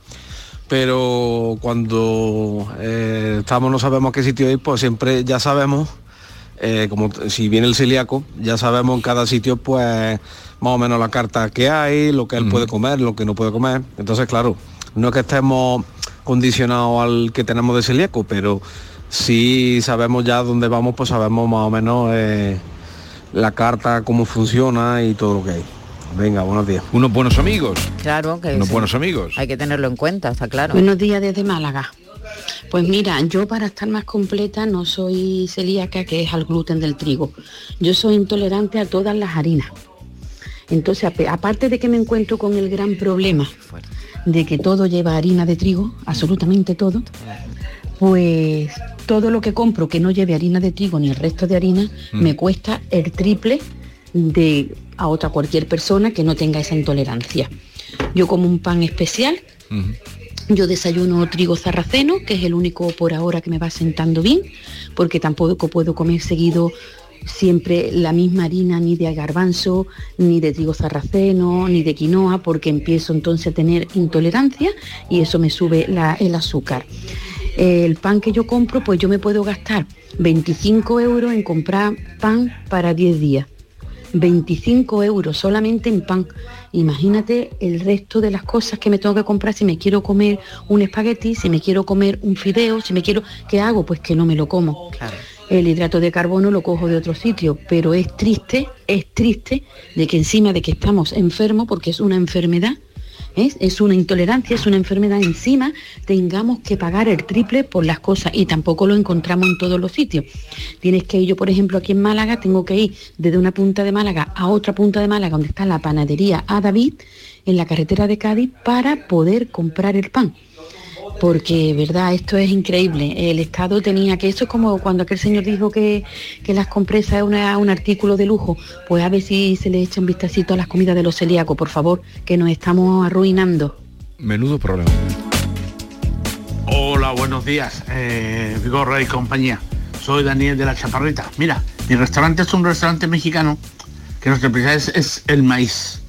pero 0.67 1.57
cuando 1.61 2.67
eh, 2.79 3.37
estamos 3.39 3.71
no 3.71 3.79
sabemos 3.79 4.09
a 4.09 4.11
qué 4.13 4.23
sitio 4.23 4.49
ir, 4.49 4.59
pues 4.59 4.79
siempre 4.79 5.23
ya 5.23 5.39
sabemos, 5.39 5.89
eh, 6.57 6.87
como 6.89 7.09
si 7.27 7.49
viene 7.49 7.67
el 7.67 7.75
celíaco, 7.75 8.23
ya 8.39 8.57
sabemos 8.57 8.95
en 8.95 9.01
cada 9.01 9.27
sitio 9.27 9.57
pues 9.57 10.19
más 10.59 10.73
o 10.73 10.77
menos 10.77 10.99
la 10.99 11.09
carta 11.09 11.49
que 11.49 11.69
hay, 11.69 12.11
lo 12.11 12.27
que 12.27 12.37
él 12.37 12.47
puede 12.47 12.67
comer, 12.67 13.01
lo 13.01 13.15
que 13.15 13.25
no 13.25 13.35
puede 13.35 13.51
comer. 13.51 13.83
Entonces, 13.97 14.27
claro, 14.27 14.55
no 14.95 15.09
es 15.09 15.13
que 15.13 15.19
estemos 15.19 15.83
condicionados 16.23 17.03
al 17.03 17.31
que 17.33 17.43
tenemos 17.43 17.75
de 17.75 17.83
celíaco, 17.83 18.23
pero 18.23 18.61
sí 19.09 19.79
sabemos 19.81 20.23
ya 20.23 20.41
dónde 20.41 20.67
vamos, 20.67 20.95
pues 20.95 21.09
sabemos 21.09 21.47
más 21.47 21.67
o 21.67 21.69
menos 21.69 22.09
eh, 22.13 22.57
la 23.35 23.51
carta, 23.51 24.01
cómo 24.03 24.25
funciona 24.25 25.03
y 25.03 25.13
todo 25.13 25.35
lo 25.35 25.43
que 25.43 25.51
hay. 25.51 25.63
Venga, 26.17 26.41
buenos 26.43 26.65
días. 26.65 26.81
Unos 26.93 27.11
buenos 27.11 27.37
amigos. 27.37 27.77
Claro 28.01 28.39
que 28.39 28.55
Unos 28.55 28.67
sí. 28.67 28.71
buenos 28.73 28.95
amigos. 28.95 29.33
hay 29.37 29.47
que 29.47 29.57
tenerlo 29.57 29.87
en 29.87 29.97
cuenta, 29.97 30.29
está 30.29 30.47
claro. 30.47 30.73
Buenos 30.73 30.97
días 30.97 31.21
desde 31.21 31.43
Málaga. 31.43 31.91
Pues 32.71 32.87
mira, 32.87 33.19
yo 33.21 33.47
para 33.47 33.67
estar 33.67 33.87
más 33.89 34.05
completa 34.05 34.65
no 34.65 34.85
soy 34.85 35.47
celíaca, 35.49 36.05
que 36.05 36.23
es 36.23 36.33
al 36.33 36.45
gluten 36.45 36.79
del 36.79 36.95
trigo. 36.95 37.31
Yo 37.79 37.93
soy 37.93 38.15
intolerante 38.15 38.79
a 38.79 38.85
todas 38.85 39.15
las 39.15 39.35
harinas. 39.35 39.67
Entonces, 40.69 41.11
aparte 41.29 41.69
de 41.69 41.77
que 41.77 41.89
me 41.89 41.97
encuentro 41.97 42.37
con 42.37 42.55
el 42.55 42.69
gran 42.69 42.95
problema 42.95 43.47
de 44.25 44.45
que 44.45 44.57
todo 44.57 44.87
lleva 44.87 45.15
harina 45.15 45.45
de 45.45 45.55
trigo, 45.55 45.93
absolutamente 46.05 46.73
todo, 46.73 47.03
pues 47.99 48.71
todo 49.05 49.29
lo 49.31 49.41
que 49.41 49.53
compro 49.53 49.87
que 49.87 49.99
no 49.99 50.11
lleve 50.11 50.33
harina 50.35 50.59
de 50.59 50.71
trigo 50.71 50.99
ni 50.99 51.09
el 51.09 51.15
resto 51.15 51.47
de 51.47 51.55
harina 51.55 51.89
Mm. 52.13 52.21
me 52.23 52.35
cuesta 52.35 52.81
el 52.91 53.11
triple 53.11 53.59
de 54.13 54.75
a 54.97 55.07
otra 55.07 55.29
cualquier 55.29 55.67
persona 55.67 56.11
que 56.11 56.23
no 56.23 56.35
tenga 56.35 56.59
esa 56.59 56.75
intolerancia. 56.75 57.49
Yo 58.13 58.27
como 58.27 58.47
un 58.47 58.59
pan 58.59 58.81
especial, 58.83 59.35
yo 60.49 60.67
desayuno 60.67 61.27
trigo 61.29 61.55
sarraceno, 61.55 62.15
que 62.25 62.35
es 62.35 62.43
el 62.43 62.53
único 62.53 62.87
por 62.89 63.13
ahora 63.13 63.41
que 63.41 63.49
me 63.49 63.57
va 63.57 63.69
sentando 63.69 64.21
bien, 64.21 64.41
porque 64.95 65.19
tampoco 65.19 65.67
puedo 65.67 65.93
comer 65.95 66.21
seguido 66.21 66.71
siempre 67.25 67.91
la 67.91 68.13
misma 68.13 68.45
harina 68.45 68.79
ni 68.79 68.95
de 68.95 69.13
garbanzo, 69.13 69.87
ni 70.17 70.39
de 70.39 70.53
trigo 70.53 70.73
sarraceno, 70.73 71.67
ni 71.67 71.81
de 71.83 71.95
quinoa, 71.95 72.37
porque 72.43 72.69
empiezo 72.69 73.13
entonces 73.13 73.47
a 73.47 73.51
tener 73.51 73.87
intolerancia 73.95 74.69
y 75.09 75.21
eso 75.21 75.39
me 75.39 75.49
sube 75.49 75.87
la- 75.89 76.13
el 76.19 76.35
azúcar. 76.35 76.85
El 77.57 77.95
pan 77.95 78.19
que 78.21 78.31
yo 78.31 78.45
compro, 78.45 78.83
pues 78.83 78.99
yo 78.99 79.07
me 79.07 79.19
puedo 79.19 79.43
gastar 79.43 79.85
25 80.19 80.99
euros 80.99 81.31
en 81.31 81.43
comprar 81.43 81.95
pan 82.19 82.53
para 82.69 82.93
10 82.93 83.19
días. 83.19 83.47
25 84.13 85.03
euros 85.03 85.37
solamente 85.37 85.89
en 85.89 86.01
pan. 86.01 86.27
Imagínate 86.71 87.51
el 87.59 87.79
resto 87.81 88.21
de 88.21 88.31
las 88.31 88.43
cosas 88.43 88.79
que 88.79 88.89
me 88.89 88.97
tengo 88.97 89.15
que 89.15 89.23
comprar 89.23 89.53
si 89.53 89.65
me 89.65 89.77
quiero 89.77 90.01
comer 90.03 90.39
un 90.69 90.81
espagueti, 90.81 91.35
si 91.35 91.49
me 91.49 91.59
quiero 91.59 91.85
comer 91.85 92.19
un 92.21 92.35
fideo, 92.35 92.81
si 92.81 92.93
me 92.93 93.01
quiero... 93.01 93.23
¿Qué 93.49 93.59
hago? 93.59 93.85
Pues 93.85 93.99
que 93.99 94.15
no 94.15 94.25
me 94.25 94.35
lo 94.35 94.47
como. 94.47 94.91
El 95.49 95.67
hidrato 95.67 95.99
de 95.99 96.11
carbono 96.11 96.49
lo 96.49 96.63
cojo 96.63 96.87
de 96.87 96.97
otro 96.97 97.13
sitio, 97.13 97.57
pero 97.69 97.93
es 97.93 98.15
triste, 98.17 98.67
es 98.87 99.13
triste 99.13 99.63
de 99.95 100.07
que 100.07 100.17
encima 100.17 100.53
de 100.53 100.61
que 100.61 100.71
estamos 100.71 101.13
enfermos, 101.13 101.67
porque 101.67 101.91
es 101.91 101.99
una 101.99 102.15
enfermedad, 102.15 102.73
¿es? 103.35 103.81
una 103.81 103.95
intolerancia, 103.95 104.55
es 104.55 104.65
una 104.65 104.77
enfermedad 104.77 105.21
encima, 105.21 105.73
tengamos 106.05 106.59
que 106.59 106.77
pagar 106.77 107.07
el 107.07 107.23
triple 107.25 107.63
por 107.63 107.85
las 107.85 107.99
cosas 107.99 108.31
y 108.33 108.45
tampoco 108.45 108.87
lo 108.87 108.95
encontramos 108.95 109.47
en 109.47 109.57
todos 109.57 109.79
los 109.79 109.91
sitios. 109.91 110.25
Tienes 110.79 111.03
que 111.03 111.19
ir, 111.19 111.29
yo 111.29 111.35
por 111.35 111.49
ejemplo 111.49 111.77
aquí 111.77 111.91
en 111.91 112.01
Málaga, 112.01 112.39
tengo 112.39 112.65
que 112.65 112.75
ir 112.75 112.95
desde 113.17 113.37
una 113.37 113.51
punta 113.51 113.83
de 113.83 113.91
Málaga 113.91 114.31
a 114.35 114.47
otra 114.47 114.73
punta 114.73 115.01
de 115.01 115.07
Málaga, 115.07 115.31
donde 115.31 115.47
está 115.47 115.65
la 115.65 115.79
panadería 115.79 116.43
a 116.47 116.61
David, 116.61 116.93
en 117.45 117.57
la 117.57 117.65
carretera 117.65 118.07
de 118.07 118.17
Cádiz, 118.17 118.49
para 118.63 119.07
poder 119.07 119.49
comprar 119.49 119.95
el 119.95 120.09
pan 120.09 120.33
porque 121.19 121.73
verdad, 121.73 122.13
esto 122.13 122.37
es 122.37 122.49
increíble. 122.49 123.31
El 123.31 123.39
Estado 123.39 123.81
tenía 123.81 124.17
que, 124.17 124.27
eso 124.29 124.43
es 124.45 124.49
como 124.49 124.77
cuando 124.79 125.03
aquel 125.03 125.17
señor 125.19 125.43
dijo 125.43 125.71
que, 125.71 126.03
que 126.43 126.53
las 126.53 126.67
compresas 126.67 127.13
es 127.15 127.23
una- 127.23 127.57
un 127.57 127.69
artículo 127.69 128.17
de 128.17 128.25
lujo, 128.25 128.57
pues 128.87 129.03
a 129.03 129.09
ver 129.09 129.21
si 129.21 129.55
se 129.55 129.69
le 129.69 129.81
echa 129.81 129.99
un 130.01 130.07
vistacito 130.07 130.53
a 130.53 130.57
las 130.57 130.67
comidas 130.67 130.95
de 130.95 131.03
los 131.03 131.15
celíacos, 131.15 131.55
por 131.57 131.69
favor, 131.69 132.01
que 132.25 132.37
nos 132.37 132.49
estamos 132.49 133.05
arruinando. 133.05 133.77
Menudo 134.17 134.59
problema. 134.59 134.91
Hola, 136.67 137.11
buenos 137.11 137.45
días, 137.45 137.83
eh, 137.89 138.57
Vigorra 138.63 139.01
y 139.01 139.05
compañía. 139.05 139.59
Soy 140.01 140.23
Daniel 140.23 140.57
de 140.57 140.65
la 140.65 140.75
Chaparrita. 140.75 141.29
Mira, 141.37 141.63
mi 141.89 141.95
restaurante 141.95 142.41
es 142.43 142.53
un 142.53 142.63
restaurante 142.63 143.07
mexicano 143.07 143.57
que 144.21 144.29
nuestra 144.29 144.73
es, 144.73 144.89
es 144.89 145.23
el 145.27 145.43
maíz. 145.43 146.01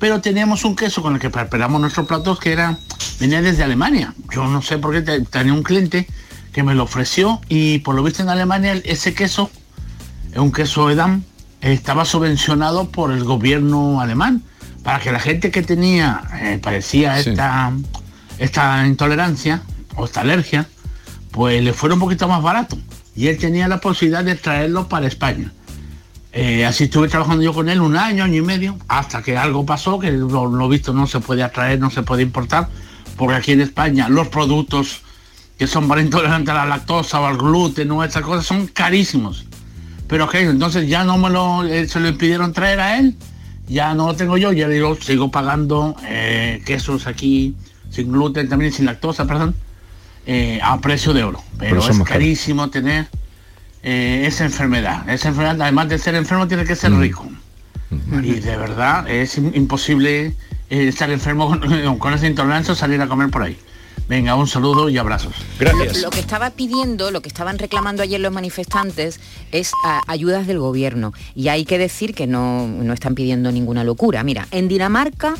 Pero 0.00 0.20
teníamos 0.20 0.64
un 0.64 0.74
queso 0.74 1.02
con 1.02 1.14
el 1.14 1.20
que 1.20 1.30
preparamos 1.30 1.80
nuestros 1.80 2.06
platos 2.06 2.40
que 2.40 2.52
era 2.52 2.78
venía 3.20 3.42
desde 3.42 3.62
Alemania. 3.62 4.14
Yo 4.34 4.46
no 4.46 4.62
sé 4.62 4.78
por 4.78 4.92
qué 4.92 5.02
te- 5.02 5.20
tenía 5.20 5.52
un 5.52 5.62
cliente 5.62 6.08
que 6.52 6.62
me 6.62 6.74
lo 6.74 6.84
ofreció 6.84 7.40
y 7.48 7.78
por 7.80 7.94
lo 7.94 8.02
visto 8.02 8.22
en 8.22 8.28
Alemania 8.30 8.72
ese 8.84 9.14
queso, 9.14 9.50
es 10.32 10.38
un 10.38 10.50
queso 10.52 10.90
Edam, 10.90 11.22
estaba 11.60 12.04
subvencionado 12.06 12.88
por 12.90 13.12
el 13.12 13.22
gobierno 13.24 14.00
alemán 14.00 14.42
para 14.82 14.98
que 15.00 15.12
la 15.12 15.20
gente 15.20 15.50
que 15.50 15.62
tenía, 15.62 16.22
eh, 16.40 16.58
parecía 16.62 17.18
esta, 17.30 17.72
esta 18.38 18.86
intolerancia 18.86 19.62
o 19.96 20.06
esta 20.06 20.22
alergia, 20.22 20.66
pues 21.30 21.62
le 21.62 21.74
fuera 21.74 21.94
un 21.94 22.00
poquito 22.00 22.26
más 22.26 22.42
barato. 22.42 22.78
Y 23.14 23.26
él 23.26 23.36
tenía 23.38 23.68
la 23.68 23.80
posibilidad 23.80 24.24
de 24.24 24.34
traerlo 24.36 24.88
para 24.88 25.06
España. 25.06 25.52
Eh, 26.32 26.64
así 26.64 26.84
estuve 26.84 27.08
trabajando 27.08 27.42
yo 27.42 27.52
con 27.52 27.68
él 27.68 27.80
un 27.80 27.96
año, 27.96 28.22
año 28.24 28.36
y 28.36 28.42
medio, 28.42 28.78
hasta 28.86 29.22
que 29.22 29.36
algo 29.36 29.66
pasó, 29.66 29.98
que 29.98 30.12
lo, 30.12 30.46
lo 30.46 30.68
visto 30.68 30.92
no 30.92 31.06
se 31.06 31.18
puede 31.20 31.48
traer, 31.48 31.80
no 31.80 31.90
se 31.90 32.02
puede 32.02 32.22
importar, 32.22 32.68
porque 33.16 33.34
aquí 33.34 33.52
en 33.52 33.60
España 33.60 34.08
los 34.08 34.28
productos 34.28 35.02
que 35.58 35.66
son 35.66 35.88
para 35.88 36.00
intolerantes 36.00 36.50
a 36.50 36.58
la 36.58 36.66
lactosa 36.66 37.20
o 37.20 37.26
al 37.26 37.36
gluten 37.36 37.90
o 37.90 38.04
estas 38.04 38.22
cosas 38.22 38.46
son 38.46 38.68
carísimos. 38.68 39.44
Pero 40.06 40.28
que 40.28 40.40
entonces 40.40 40.88
ya 40.88 41.04
no 41.04 41.18
me 41.18 41.30
lo, 41.30 41.64
eh, 41.64 41.86
se 41.86 42.00
lo 42.00 42.08
impidieron 42.08 42.52
traer 42.52 42.80
a 42.80 42.98
él, 42.98 43.16
ya 43.66 43.92
no 43.94 44.06
lo 44.06 44.14
tengo 44.14 44.36
yo, 44.36 44.52
ya 44.52 44.68
digo, 44.68 44.96
sigo 44.96 45.30
pagando 45.30 45.96
eh, 46.04 46.62
quesos 46.64 47.06
aquí 47.08 47.56
sin 47.90 48.12
gluten, 48.12 48.48
también 48.48 48.72
sin 48.72 48.86
lactosa, 48.86 49.26
perdón, 49.26 49.54
a 50.62 50.80
precio 50.80 51.12
de 51.12 51.24
oro. 51.24 51.42
Pero, 51.58 51.86
es 51.88 51.98
carísimo 52.00 52.70
tener 52.70 53.08
eh, 53.82 54.24
esa 54.26 54.44
enfermedad. 54.44 55.08
Esa 55.08 55.28
enfermedad, 55.28 55.60
además 55.62 55.88
de 55.88 55.98
ser 55.98 56.14
enfermo, 56.14 56.46
tiene 56.48 56.64
que 56.64 56.74
Mm. 56.74 56.76
ser 56.76 56.92
rico. 56.94 57.28
Y 58.22 58.34
de 58.34 58.56
verdad 58.56 59.08
es 59.10 59.36
im- 59.38 59.54
imposible 59.56 60.34
eh, 60.70 60.86
estar 60.88 61.10
enfermo 61.10 61.48
con, 61.48 61.98
con 61.98 62.12
esa 62.14 62.26
intolerancia 62.28 62.72
o 62.72 62.76
salir 62.76 63.00
a 63.02 63.08
comer 63.08 63.30
por 63.30 63.42
ahí. 63.42 63.56
Venga, 64.08 64.34
un 64.34 64.46
saludo 64.48 64.88
y 64.88 64.98
abrazos. 64.98 65.34
Lo, 65.60 65.72
lo 66.02 66.10
que 66.10 66.18
estaba 66.20 66.50
pidiendo, 66.50 67.10
lo 67.12 67.20
que 67.22 67.28
estaban 67.28 67.58
reclamando 67.58 68.02
ayer 68.02 68.20
los 68.20 68.32
manifestantes 68.32 69.20
es 69.52 69.70
ayudas 70.08 70.46
del 70.48 70.58
gobierno. 70.58 71.12
Y 71.36 71.46
hay 71.48 71.64
que 71.64 71.78
decir 71.78 72.14
que 72.14 72.26
no, 72.26 72.66
no 72.66 72.92
están 72.92 73.14
pidiendo 73.14 73.52
ninguna 73.52 73.84
locura. 73.84 74.22
Mira, 74.24 74.48
en 74.50 74.66
Dinamarca 74.68 75.34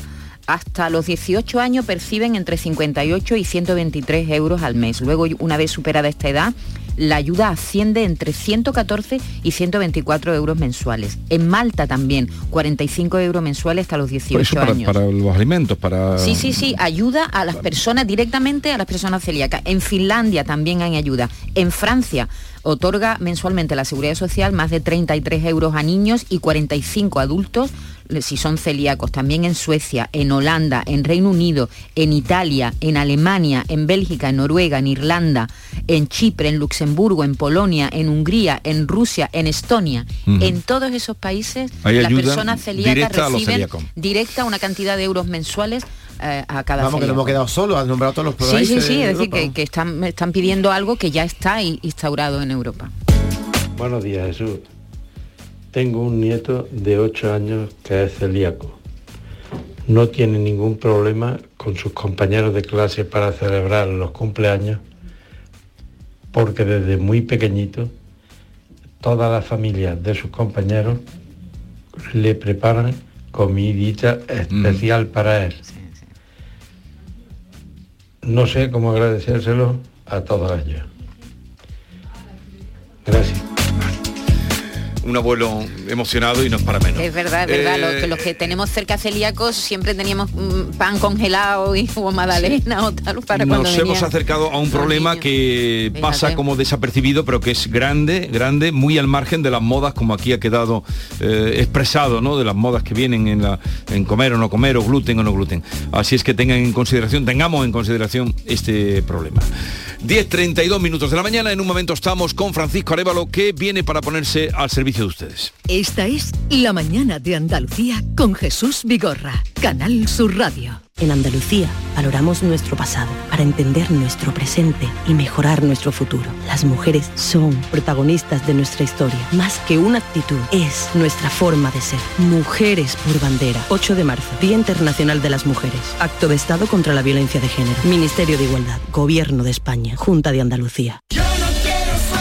hasta 0.47 0.89
los 0.89 1.05
18 1.05 1.59
años 1.59 1.85
perciben 1.85 2.35
entre 2.35 2.57
58 2.57 3.35
y 3.35 3.43
123 3.45 4.29
euros 4.31 4.61
al 4.63 4.75
mes. 4.75 4.99
Luego, 5.01 5.25
una 5.39 5.55
vez 5.57 5.71
superada 5.71 6.07
esta 6.07 6.29
edad, 6.29 6.53
la 6.97 7.15
ayuda 7.15 7.49
asciende 7.49 8.03
entre 8.03 8.33
114 8.33 9.19
y 9.43 9.51
124 9.51 10.33
euros 10.33 10.57
mensuales. 10.57 11.17
En 11.29 11.47
Malta 11.47 11.87
también, 11.87 12.29
45 12.49 13.19
euros 13.19 13.41
mensuales 13.41 13.83
hasta 13.83 13.97
los 13.97 14.09
18 14.09 14.33
Por 14.33 14.41
eso 14.41 14.55
para, 14.55 14.71
años. 14.71 14.85
para 14.85 15.05
los 15.05 15.35
alimentos, 15.35 15.77
para... 15.77 16.17
Sí, 16.17 16.35
sí, 16.35 16.53
sí, 16.53 16.75
ayuda 16.77 17.25
a 17.25 17.45
las 17.45 17.55
personas 17.57 18.07
directamente 18.07 18.71
a 18.71 18.77
las 18.77 18.87
personas 18.87 19.23
celíacas. 19.23 19.61
En 19.65 19.81
Finlandia 19.81 20.43
también 20.43 20.81
hay 20.81 20.95
ayuda. 20.95 21.29
En 21.55 21.71
Francia 21.71 22.27
otorga 22.63 23.17
mensualmente 23.19 23.75
la 23.75 23.85
Seguridad 23.85 24.15
Social 24.15 24.51
más 24.51 24.71
de 24.71 24.79
33 24.79 25.45
euros 25.45 25.75
a 25.75 25.83
niños 25.83 26.25
y 26.29 26.39
45 26.39 27.19
a 27.19 27.23
adultos 27.23 27.71
si 28.19 28.35
son 28.35 28.57
celíacos. 28.57 29.11
También 29.11 29.45
en 29.45 29.55
Suecia, 29.55 30.09
en 30.11 30.31
Holanda, 30.31 30.83
en 30.85 31.05
Reino 31.05 31.29
Unido, 31.29 31.69
en 31.95 32.11
Italia, 32.11 32.73
en 32.81 32.97
Alemania, 32.97 33.63
en 33.69 33.87
Bélgica, 33.87 34.29
en 34.29 34.37
Noruega, 34.37 34.79
en 34.79 34.87
Irlanda, 34.87 35.47
en 35.87 36.09
Chipre, 36.09 36.49
en 36.49 36.57
Luxemburgo, 36.57 37.23
en 37.23 37.35
Polonia, 37.35 37.89
en 37.91 38.09
Hungría, 38.09 38.59
en 38.65 38.87
Rusia, 38.87 39.29
en 39.31 39.47
Estonia. 39.47 40.05
En 40.25 40.61
todos 40.61 40.91
esos 40.91 41.15
países 41.15 41.71
las 41.83 42.11
personas 42.11 42.61
celíacas 42.61 43.11
reciben 43.13 43.67
directa 43.95 44.43
una 44.43 44.59
cantidad 44.59 44.97
de 44.97 45.03
euros 45.03 45.27
mensuales 45.27 45.83
eh, 46.21 46.45
a 46.47 46.63
cada 46.63 46.83
Vamos, 46.83 46.99
que 46.99 47.07
no 47.07 47.13
celíaco. 47.13 47.13
hemos 47.13 47.25
quedado 47.27 47.47
solos, 47.47 47.77
has 47.77 47.87
nombrado 47.87 48.13
todos 48.13 48.25
los 48.25 48.35
Sí, 48.35 48.43
sí, 48.45 48.51
países 48.53 48.85
sí, 48.85 48.97
de 48.97 49.11
es 49.11 49.17
decir, 49.17 49.29
que, 49.31 49.51
que 49.51 49.63
están, 49.63 50.03
están 50.03 50.31
pidiendo 50.31 50.71
algo 50.71 50.95
que 50.95 51.11
ya 51.11 51.23
está 51.23 51.61
i- 51.61 51.79
instaurado 51.81 52.41
en 52.41 52.51
Europa. 52.51 52.89
Buenos 53.77 54.03
días, 54.03 54.27
Jesús. 54.27 54.59
Tengo 55.71 56.01
un 56.01 56.19
nieto 56.19 56.67
de 56.71 56.99
8 56.99 57.33
años 57.33 57.69
que 57.83 58.03
es 58.03 58.13
celíaco. 58.15 58.77
No 59.87 60.09
tiene 60.09 60.37
ningún 60.37 60.77
problema 60.77 61.39
con 61.57 61.75
sus 61.77 61.93
compañeros 61.93 62.53
de 62.53 62.61
clase 62.61 63.03
para 63.05 63.31
celebrar 63.31 63.87
los 63.87 64.11
cumpleaños 64.11 64.79
porque 66.31 66.63
desde 66.65 66.97
muy 66.97 67.21
pequeñito 67.21 67.89
todas 69.01 69.31
las 69.31 69.45
familias 69.45 70.01
de 70.01 70.13
sus 70.15 70.29
compañeros 70.29 70.99
le 72.13 72.35
preparan 72.35 72.93
comidita 73.31 74.19
especial 74.27 75.07
para 75.07 75.45
él. 75.45 75.55
No 78.23 78.45
sé 78.45 78.69
cómo 78.69 78.91
agradecérselo 78.91 79.77
a 80.05 80.21
todos 80.21 80.51
ellos. 80.65 80.83
Gracias. 83.05 83.40
Un 85.11 85.17
abuelo 85.17 85.61
emocionado 85.89 86.41
y 86.45 86.49
no 86.49 86.55
es 86.55 86.63
para 86.63 86.79
menos. 86.79 87.01
Es 87.01 87.13
verdad, 87.13 87.49
es 87.49 87.57
verdad. 87.57 87.75
Eh, 87.77 87.81
Los, 87.81 87.95
que- 88.01 88.07
los 88.07 88.19
que 88.19 88.33
tenemos 88.33 88.69
cerca 88.69 88.97
celíacos 88.97 89.57
siempre 89.57 89.93
teníamos 89.93 90.31
mm, 90.31 90.77
pan 90.77 90.99
congelado 90.99 91.75
y 91.75 91.89
o 91.95 92.13
magdalena 92.13 92.85
o 92.85 92.93
tal 92.93 93.19
para 93.21 93.45
cuando 93.45 93.67
Nos 93.69 93.77
hemos 93.77 94.01
acercado 94.03 94.49
a 94.51 94.57
un 94.57 94.69
problema 94.71 95.17
que 95.17 95.91
pasa 95.99 96.33
como 96.33 96.55
desapercibido, 96.55 97.25
pero 97.25 97.41
que 97.41 97.51
es 97.51 97.67
grande, 97.69 98.29
grande, 98.31 98.71
muy 98.71 98.97
al 98.97 99.07
margen 99.07 99.43
de 99.43 99.51
las 99.51 99.61
modas, 99.61 99.93
como 99.93 100.13
aquí 100.13 100.31
ha 100.31 100.39
quedado 100.39 100.85
eh, 101.19 101.55
expresado, 101.57 102.21
¿no? 102.21 102.37
De 102.37 102.45
las 102.45 102.55
modas 102.55 102.81
que 102.83 102.93
vienen 102.93 103.27
en, 103.27 103.41
la, 103.41 103.59
en 103.91 104.05
comer 104.05 104.31
o 104.31 104.37
no 104.37 104.49
comer, 104.49 104.77
o 104.77 104.81
gluten 104.83 105.19
o 105.19 105.23
no 105.23 105.33
gluten. 105.33 105.61
Así 105.91 106.15
es 106.15 106.23
que 106.23 106.33
tengan 106.33 106.59
en 106.59 106.71
consideración, 106.71 107.25
tengamos 107.25 107.65
en 107.65 107.73
consideración 107.73 108.33
este 108.45 109.01
problema. 109.01 109.41
10.32 110.07 110.79
minutos 110.79 111.11
de 111.11 111.17
la 111.17 111.21
mañana, 111.21 111.51
en 111.51 111.61
un 111.61 111.67
momento 111.67 111.93
estamos 111.93 112.33
con 112.33 112.53
Francisco 112.55 112.93
Arevalo, 112.93 113.27
que 113.27 113.51
viene 113.51 113.83
para 113.83 114.01
ponerse 114.01 114.49
al 114.55 114.69
servicio 114.71 115.00
de 115.01 115.07
ustedes. 115.07 115.53
Esta 115.67 116.05
es 116.05 116.31
La 116.49 116.73
mañana 116.73 117.17
de 117.17 117.35
Andalucía 117.35 118.03
con 118.15 118.35
Jesús 118.35 118.81
Vigorra, 118.83 119.43
Canal 119.59 120.07
Sur 120.07 120.37
Radio. 120.37 120.79
En 120.99 121.09
Andalucía 121.09 121.67
valoramos 121.95 122.43
nuestro 122.43 122.75
pasado 122.77 123.09
para 123.31 123.41
entender 123.41 123.89
nuestro 123.89 124.31
presente 124.31 124.87
y 125.07 125.15
mejorar 125.15 125.63
nuestro 125.63 125.91
futuro. 125.91 126.29
Las 126.45 126.63
mujeres 126.65 127.09
son 127.15 127.55
protagonistas 127.71 128.45
de 128.45 128.53
nuestra 128.53 128.83
historia. 128.83 129.19
Más 129.31 129.57
que 129.67 129.79
una 129.79 129.97
actitud, 129.97 130.37
es 130.51 130.87
nuestra 130.93 131.31
forma 131.31 131.71
de 131.71 131.81
ser. 131.81 131.99
Mujeres 132.19 132.95
por 132.97 133.19
bandera. 133.19 133.65
8 133.69 133.95
de 133.95 134.03
marzo, 134.03 134.29
Día 134.39 134.55
Internacional 134.55 135.23
de 135.23 135.29
las 135.31 135.47
Mujeres. 135.47 135.81
Acto 135.99 136.27
de 136.27 136.35
Estado 136.35 136.67
contra 136.67 136.93
la 136.93 137.01
Violencia 137.01 137.41
de 137.41 137.47
Género. 137.47 137.77
Ministerio 137.85 138.37
de 138.37 138.43
Igualdad. 138.43 138.79
Gobierno 138.91 139.43
de 139.43 139.49
España. 139.49 139.95
Junta 139.95 140.31
de 140.31 140.41
Andalucía. 140.41 141.01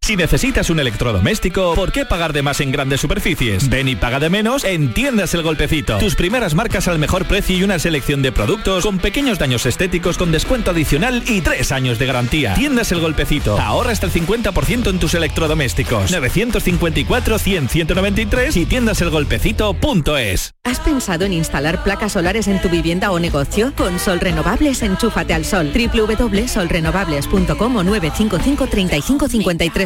Si 0.00 0.16
necesitas 0.16 0.70
un 0.70 0.78
electrodoméstico, 0.78 1.74
¿por 1.74 1.90
qué 1.90 2.06
pagar 2.06 2.32
de 2.32 2.42
más 2.42 2.60
en 2.60 2.70
grandes 2.70 3.00
superficies? 3.00 3.68
Ven 3.68 3.88
y 3.88 3.96
paga 3.96 4.20
de 4.20 4.30
menos 4.30 4.62
en 4.62 4.94
Tiendas 4.94 5.34
El 5.34 5.42
Golpecito. 5.42 5.98
Tus 5.98 6.14
primeras 6.14 6.54
marcas 6.54 6.86
al 6.86 7.00
mejor 7.00 7.24
precio 7.24 7.56
y 7.56 7.64
una 7.64 7.80
selección 7.80 8.22
de 8.22 8.30
productos 8.30 8.84
con 8.84 8.98
pequeños 8.98 9.40
daños 9.40 9.66
estéticos 9.66 10.16
con 10.16 10.30
descuento 10.30 10.70
adicional 10.70 11.24
y 11.26 11.40
tres 11.40 11.72
años 11.72 11.98
de 11.98 12.06
garantía. 12.06 12.54
Tiendas 12.54 12.92
El 12.92 13.00
Golpecito. 13.00 13.58
Ahorra 13.58 13.90
hasta 13.90 14.06
el 14.06 14.12
50% 14.12 14.90
en 14.90 15.00
tus 15.00 15.14
electrodomésticos. 15.14 16.12
954-100-193 16.12 18.56
y 18.56 18.66
tiendaselgolpecito.es. 18.66 20.52
¿Has 20.62 20.78
pensado 20.80 21.24
en 21.24 21.32
instalar 21.32 21.82
placas 21.82 22.12
solares 22.12 22.46
en 22.48 22.60
tu 22.60 22.68
vivienda 22.68 23.10
o 23.10 23.18
negocio? 23.18 23.72
Con 23.76 23.98
Sol 23.98 24.20
Renovables, 24.20 24.82
enchúfate 24.82 25.32
al 25.34 25.44
sol. 25.44 25.72
www.solrenovables.com 25.72 27.76
o 27.76 27.82
955 27.82 28.66
35 28.68 29.28
53 29.28 29.85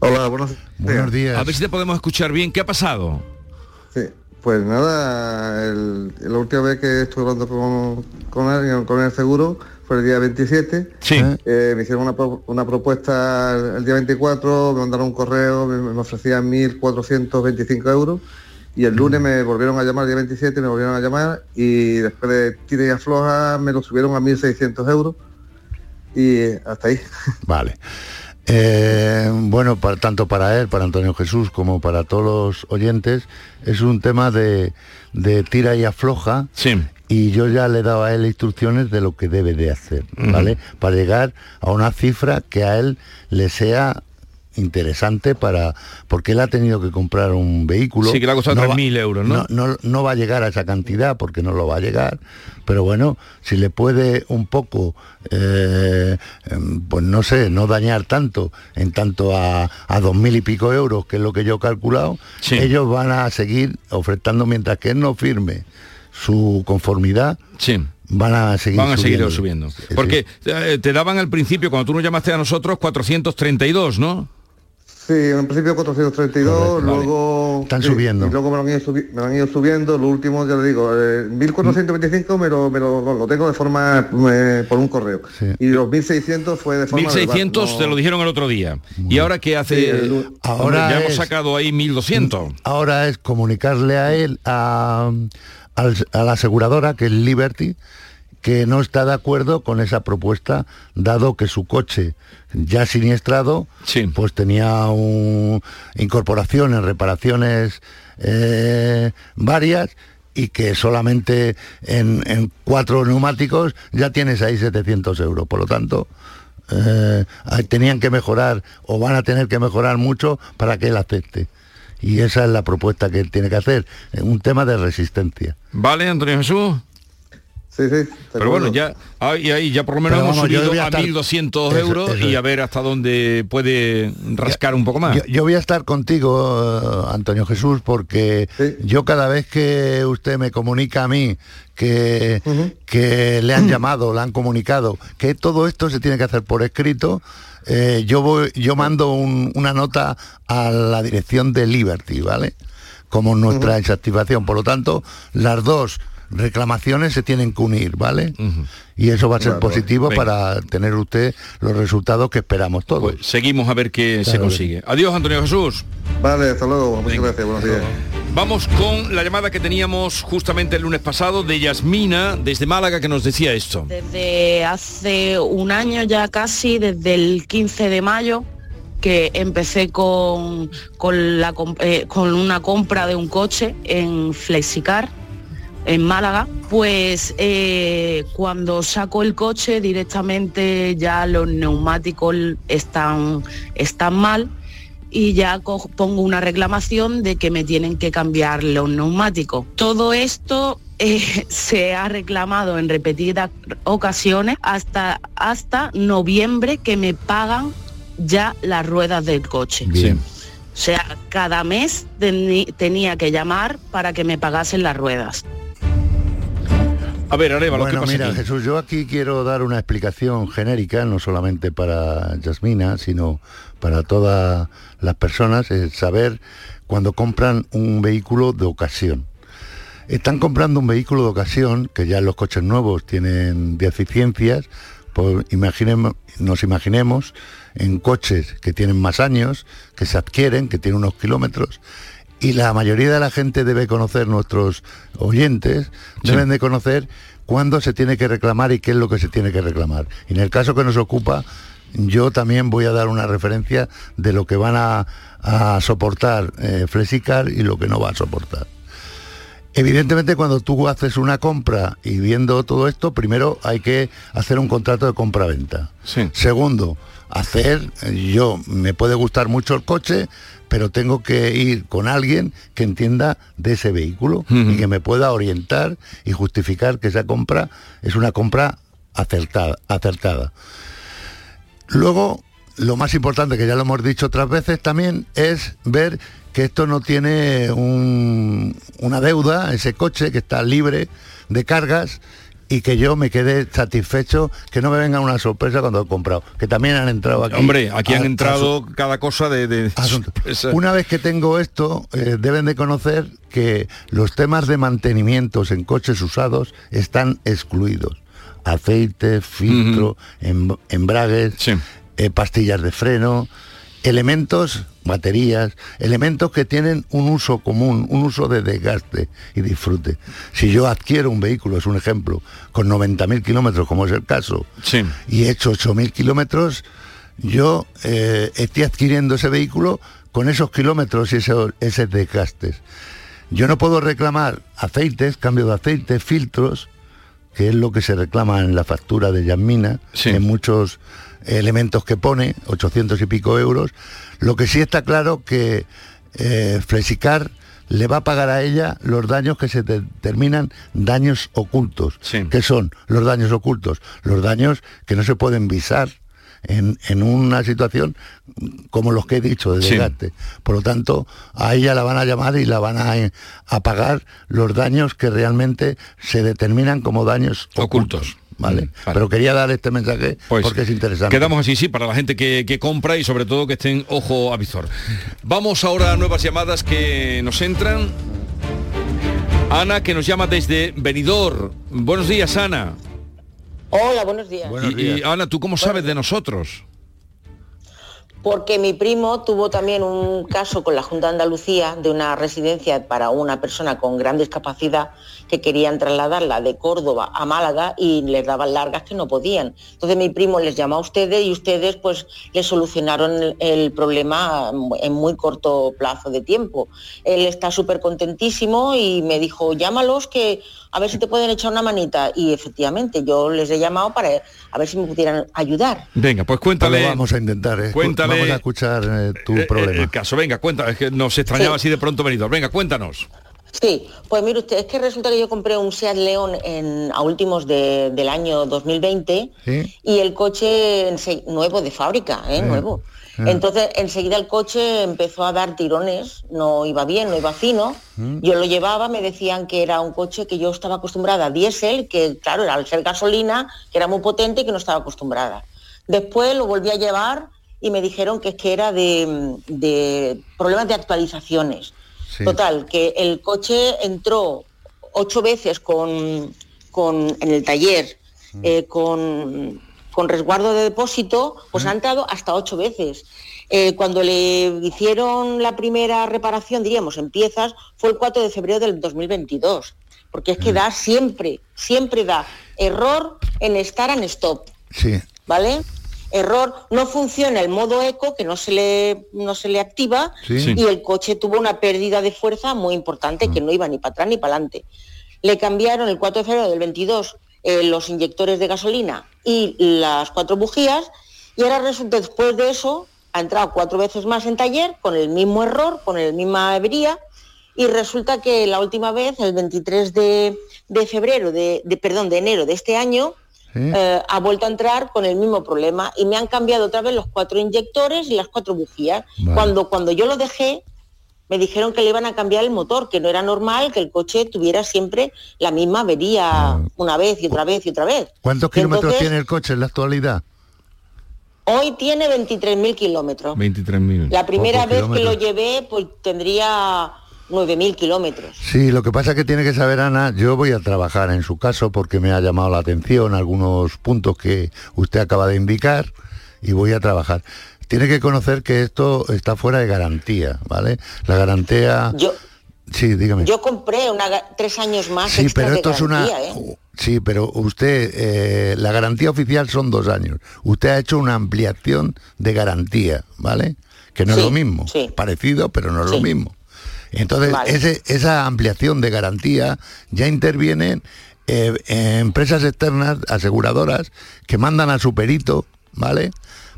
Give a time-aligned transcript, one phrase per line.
[0.00, 0.62] Hola, buenos días.
[0.76, 1.38] Buenos días.
[1.38, 2.52] A ver si te podemos escuchar bien.
[2.52, 3.22] ¿Qué ha pasado?
[3.94, 4.00] Sí,
[4.44, 10.04] pues nada, el- la última vez que estuve hablando con, con el seguro, fue el
[10.04, 10.92] día 27.
[11.00, 11.16] Sí.
[11.46, 12.14] Eh, me hicieron una,
[12.46, 18.20] una propuesta el, día 24, me mandaron un correo, me, me ofrecían 1.425 euros.
[18.76, 21.96] Y el lunes me volvieron a llamar, el día 27 me volvieron a llamar y
[21.96, 25.14] después de tira y afloja me lo subieron a 1.600 euros
[26.14, 27.00] y hasta ahí.
[27.46, 27.78] Vale.
[28.46, 33.28] Eh, bueno, para, tanto para él, para Antonio Jesús, como para todos los oyentes,
[33.64, 34.72] es un tema de,
[35.12, 36.48] de tira y afloja.
[37.08, 40.04] Y yo ya le he dado a él instrucciones de lo que debe de hacer.
[40.16, 40.56] ¿vale?
[40.78, 42.98] Para llegar a una cifra que a él
[43.30, 44.02] le sea
[44.56, 45.74] interesante para
[46.08, 48.10] porque él ha tenido que comprar un vehículo.
[48.10, 49.46] Sí, que le ha costado No va- 3.000 euros, ¿no?
[49.48, 52.18] no, no va a llegar a esa cantidad porque no lo va a llegar,
[52.64, 54.94] pero bueno, si le puede un poco,
[55.30, 56.16] eh,
[56.50, 60.72] em, pues no sé, no dañar tanto en tanto a, a dos mil y pico
[60.72, 62.18] euros, que es lo que yo he calculado,
[62.50, 65.64] ellos van a seguir ofertando mientras que él no firme
[66.12, 67.38] su conformidad.
[68.08, 69.30] Van a seguir Van a seguir subiéndolo.
[69.70, 69.94] subiendo.
[69.96, 74.28] Porque eh, te daban al principio, cuando tú nos llamaste a nosotros, 432, ¿no?
[75.06, 77.60] Sí, en principio 432, luego...
[77.64, 78.26] Están sí, subiendo.
[78.26, 80.54] Y luego me lo, han ido subi- me lo han ido subiendo, lo último, ya
[80.56, 85.20] le digo, eh, 1425 me lo, me lo, tengo de forma, eh, por un correo.
[85.58, 87.02] Y los 1600 fue de forma...
[87.02, 88.78] 1600 verbal, te lo dijeron el otro día.
[88.96, 89.76] ¿Y ahora qué hace?
[89.76, 92.54] Sí, el- Hombre, Ahora ya hemos sacado ahí 1200.
[92.64, 95.10] Ahora es comunicarle a él, a
[96.14, 97.76] la aseguradora, que es Liberty,
[98.44, 102.14] que no está de acuerdo con esa propuesta, dado que su coche
[102.52, 103.66] ya siniestrado,
[104.14, 105.62] pues tenía un,
[105.94, 107.80] incorporaciones, reparaciones
[108.18, 109.96] eh, varias
[110.34, 115.48] y que solamente en, en cuatro neumáticos ya tienes ahí 700 euros.
[115.48, 116.06] Por lo tanto,
[116.70, 117.24] eh,
[117.70, 121.46] tenían que mejorar o van a tener que mejorar mucho para que él acepte.
[122.02, 125.56] Y esa es la propuesta que él tiene que hacer, eh, un tema de resistencia.
[125.72, 126.76] ¿Vale, Antonio Jesús?
[127.76, 128.08] Sí, sí.
[128.32, 130.88] Pero bueno, ya ahí, ahí ya por lo menos Pero hemos vamos, subido a a,
[130.90, 132.36] estar- 1.200 Eso- euros eso y es.
[132.36, 135.16] a ver hasta dónde puede rascar un poco más.
[135.16, 138.48] Yo, yo voy a estar contigo, eh, Antonio Jesús, porque
[138.84, 141.36] yo cada vez que usted me comunica a mí
[141.74, 142.40] que,
[142.86, 146.62] que le han llamado, le han comunicado, que todo esto se tiene que hacer por
[146.62, 147.22] escrito,
[147.66, 150.16] eh, yo voy, yo mando un- una nota
[150.46, 152.54] a la dirección de Liberty, ¿vale?
[153.08, 154.44] Como nuestra desactivación.
[154.46, 155.02] Por lo tanto,
[155.32, 155.98] las dos
[156.34, 158.34] reclamaciones se tienen que unir, ¿vale?
[158.96, 160.24] Y eso va a ser positivo Venga.
[160.24, 163.14] para tener usted los resultados que esperamos todos.
[163.14, 164.82] Pues seguimos a ver qué se consigue.
[164.86, 165.84] Adiós, Antonio Jesús.
[166.22, 167.02] Vale, hasta luego.
[167.02, 167.46] Muchas gracias.
[167.46, 167.82] Buenos días.
[168.34, 173.08] Vamos con la llamada que teníamos justamente el lunes pasado de Yasmina desde Málaga que
[173.08, 173.86] nos decía esto.
[173.88, 178.44] Desde hace un año ya casi, desde el 15 de mayo,
[179.00, 185.10] que empecé con, con, la, eh, con una compra de un coche en Flexicar,
[185.84, 192.34] en Málaga, pues eh, cuando saco el coche directamente ya los neumáticos
[192.68, 193.42] están,
[193.74, 194.48] están mal
[195.10, 199.66] y ya pongo una reclamación de que me tienen que cambiar los neumáticos.
[199.76, 203.50] Todo esto eh, se ha reclamado en repetidas
[203.84, 207.72] ocasiones hasta, hasta noviembre que me pagan
[208.18, 209.86] ya las ruedas del coche.
[209.88, 210.18] Bien.
[210.18, 212.06] O sea, cada mes
[212.76, 215.44] tenía que llamar para que me pagasen las ruedas.
[217.30, 218.36] A ver, Arevalo, ¿qué Bueno, pasa mira, aquí?
[218.36, 223.40] Jesús, yo aquí quiero dar una explicación genérica, no solamente para Yasmina, sino
[223.80, 224.68] para todas
[225.00, 226.40] las personas, es saber
[226.86, 229.26] cuando compran un vehículo de ocasión.
[230.06, 234.68] Están comprando un vehículo de ocasión, que ya los coches nuevos tienen deficiencias,
[235.14, 237.34] pues imaginemos, nos imaginemos
[237.74, 239.66] en coches que tienen más años,
[239.96, 241.80] que se adquieren, que tienen unos kilómetros,
[242.40, 244.82] y la mayoría de la gente debe conocer, nuestros
[245.18, 245.90] oyentes,
[246.22, 247.08] deben de conocer
[247.46, 250.06] cuándo se tiene que reclamar y qué es lo que se tiene que reclamar.
[250.28, 251.44] Y en el caso que nos ocupa,
[251.94, 255.06] yo también voy a dar una referencia de lo que van a,
[255.40, 258.66] a soportar eh, Flexicar y lo que no va a soportar.
[259.74, 264.68] Evidentemente cuando tú haces una compra y viendo todo esto, primero hay que hacer un
[264.68, 265.90] contrato de compra-venta.
[266.32, 266.96] Segundo,
[267.28, 270.28] hacer, yo me puede gustar mucho el coche,
[270.74, 275.30] pero tengo que ir con alguien que entienda de ese vehículo y que me pueda
[275.30, 277.70] orientar y justificar que esa compra
[278.02, 278.78] es una compra
[279.14, 279.76] acertada.
[279.86, 280.52] acertada.
[281.90, 282.42] Luego,
[282.76, 286.18] lo más importante, que ya lo hemos dicho otras veces también, es ver
[286.52, 291.06] que esto no tiene un- una deuda, ese coche que está libre
[291.50, 292.20] de cargas
[292.68, 296.42] y que yo me quede satisfecho, que no me venga una sorpresa cuando he comprado,
[296.58, 297.56] que también han entrado aquí.
[297.56, 299.66] Hombre, aquí a- han a entrado cada cosa de...
[299.66, 300.70] de sorpresa.
[300.72, 305.84] una vez que tengo esto, eh, deben de conocer que los temas de mantenimientos en
[305.84, 308.20] coches usados están excluidos.
[308.64, 311.54] Aceite, filtro, em- embragues,
[312.16, 313.46] eh, pastillas de freno,
[314.04, 320.18] elementos, baterías, elementos que tienen un uso común, un uso de desgaste y disfrute.
[320.52, 324.66] Si yo adquiero un vehículo, es un ejemplo, con 90.000 kilómetros, como es el caso,
[325.26, 326.84] y he hecho 8.000 kilómetros,
[327.38, 330.00] yo eh, estoy adquiriendo ese vehículo
[330.30, 332.82] con esos kilómetros y esos, esos desgastes.
[333.50, 336.88] Yo no puedo reclamar aceites, cambio de aceite, filtros,
[337.54, 340.98] que es lo que se reclama en la factura de Yasmina, en muchos
[341.46, 343.92] elementos que pone, 800 y pico euros.
[344.38, 345.86] Lo que sí está claro que
[346.34, 347.50] eh, Flexicar
[347.88, 352.18] le va a pagar a ella los daños que se determinan daños ocultos.
[352.50, 354.00] ¿Qué son los daños ocultos?
[354.22, 356.08] Los daños que no se pueden visar
[356.66, 358.16] en, una situación
[358.90, 360.32] como los que he dicho de desgaste.
[360.62, 364.74] Por lo tanto, a ella la van a llamar y la van a, pagar los
[364.74, 368.36] daños que realmente se determinan como daños ocultos.
[368.58, 368.82] ¿Vale?
[368.82, 371.34] Mm, Pero quería dar este mensaje pues porque es interesante.
[371.34, 374.52] Quedamos así, sí, para la gente que, que, compra y sobre todo que estén ojo
[374.52, 374.88] a visor.
[375.42, 378.10] Vamos ahora a nuevas llamadas que nos entran.
[379.70, 381.72] Ana, que nos llama desde Benidorm.
[381.90, 382.94] Buenos días, Ana.
[383.90, 384.70] Hola, buenos días.
[384.96, 386.84] y, Ana, ¿tú cómo sabes de nosotros?
[388.44, 393.08] Porque mi primo tuvo también un caso con la Junta de Andalucía de una residencia
[393.08, 395.12] para una persona con gran discapacidad
[395.48, 399.74] que querían trasladarla de Córdoba a Málaga y les daban largas que no podían.
[399.92, 404.70] Entonces mi primo les llamó a ustedes y ustedes pues le solucionaron el, problema
[405.00, 406.88] en muy corto plazo de tiempo.
[407.24, 410.60] Él está súper contentísimo y me dijo, llámalos que
[410.94, 412.30] a ver si te pueden echar una manita.
[412.36, 414.28] Y efectivamente, yo les he llamado para
[414.70, 416.06] a ver si me pudieran ayudar.
[416.14, 417.04] Venga, pues cuéntale.
[417.04, 417.90] vamos a intentar, ¿eh?
[417.90, 418.34] Cuéntale.
[418.34, 420.02] Vamos a escuchar eh, tu eh, problema.
[420.02, 422.48] el caso, venga, cuéntame, es que nos extrañaba así de pronto venido.
[422.48, 423.28] Venga, cuéntanos.
[423.80, 427.22] Sí, pues mire usted, es que resulta que yo compré un Seat León en, a
[427.22, 429.50] últimos del año 2020
[430.02, 431.14] y el coche
[431.46, 432.62] nuevo de fábrica, ¿eh?
[432.62, 433.02] nuevo.
[433.36, 433.44] Ah.
[433.48, 437.96] Entonces enseguida el coche empezó a dar tirones, no iba bien, no iba fino.
[438.16, 438.40] Mm.
[438.42, 442.06] Yo lo llevaba, me decían que era un coche que yo estaba acostumbrada a diésel,
[442.06, 445.64] que claro, era al ser gasolina, que era muy potente y que no estaba acostumbrada.
[446.06, 447.48] Después lo volví a llevar
[447.80, 451.92] y me dijeron que es que era de, problemas de actualizaciones.
[452.42, 454.64] Total, que el coche entró
[455.12, 456.54] ocho veces con,
[456.90, 458.18] con en el taller
[458.54, 458.60] mm.
[458.62, 459.80] eh, con
[460.14, 463.24] con resguardo de depósito, pues ha entrado hasta ocho veces.
[463.68, 468.78] Eh, cuando le hicieron la primera reparación, diríamos, en piezas, fue el 4 de febrero
[468.78, 469.94] del 2022.
[470.30, 474.68] Porque es que da siempre, siempre da error en estar en stop.
[474.90, 475.20] Sí.
[475.46, 475.82] ¿Vale?
[476.34, 480.84] Error, no funciona el modo eco, que no se le, no se le activa, y
[480.84, 484.28] el coche tuvo una pérdida de fuerza muy importante, que no iba ni para atrás
[484.28, 484.84] ni para adelante.
[485.42, 490.30] Le cambiaron el 4 de febrero del 22 eh, los inyectores de gasolina y las
[490.30, 491.10] cuatro bujías,
[491.56, 495.28] y ahora resulta después de eso ha entrado cuatro veces más en taller con el
[495.28, 497.18] mismo error, con la misma avería,
[497.76, 500.56] y resulta que la última vez, el 23 de,
[501.08, 503.34] febrero, de, perdón, de enero de este año,
[503.74, 507.14] eh, ha vuelto a entrar con el mismo problema y me han cambiado otra vez
[507.14, 509.24] los cuatro inyectores y las cuatro bujías.
[509.54, 510.82] Cuando, cuando yo lo dejé,
[511.48, 514.10] me dijeron que le iban a cambiar el motor, que no era normal que el
[514.10, 516.80] coche tuviera siempre la misma avería ah.
[516.96, 518.28] una vez y otra vez y otra vez.
[518.40, 520.42] ¿Cuántos kilómetros tiene el coche en la actualidad?
[521.66, 523.56] Hoy tiene 23.000 kilómetros.
[523.56, 524.30] 23.000.
[524.30, 527.12] La primera vez que lo llevé, pues tendría
[527.50, 528.56] 9.000 kilómetros.
[528.56, 531.42] Sí, lo que pasa es que tiene que saber, Ana, yo voy a trabajar en
[531.42, 536.12] su caso porque me ha llamado la atención algunos puntos que usted acaba de indicar
[536.62, 537.42] y voy a trabajar
[537.86, 540.98] tiene que conocer que esto está fuera de garantía, ¿vale?
[541.26, 542.12] La garantía...
[542.16, 542.34] Yo,
[542.90, 543.44] sí, dígame.
[543.44, 544.26] Yo compré una,
[544.56, 545.30] tres años más.
[545.30, 546.26] Sí, pero esto es una...
[546.26, 546.78] ¿eh?
[546.96, 550.38] Sí, pero usted, eh, la garantía oficial son dos años.
[550.62, 553.76] Usted ha hecho una ampliación de garantía, ¿vale?
[554.12, 554.86] Que no es lo mismo.
[555.16, 556.54] Parecido, pero no es lo mismo.
[557.16, 559.78] Entonces, esa ampliación de garantía
[560.10, 561.02] ya intervienen
[561.46, 561.74] eh,
[562.20, 564.12] empresas externas, aseguradoras,
[564.46, 566.30] que mandan a su perito, ¿vale?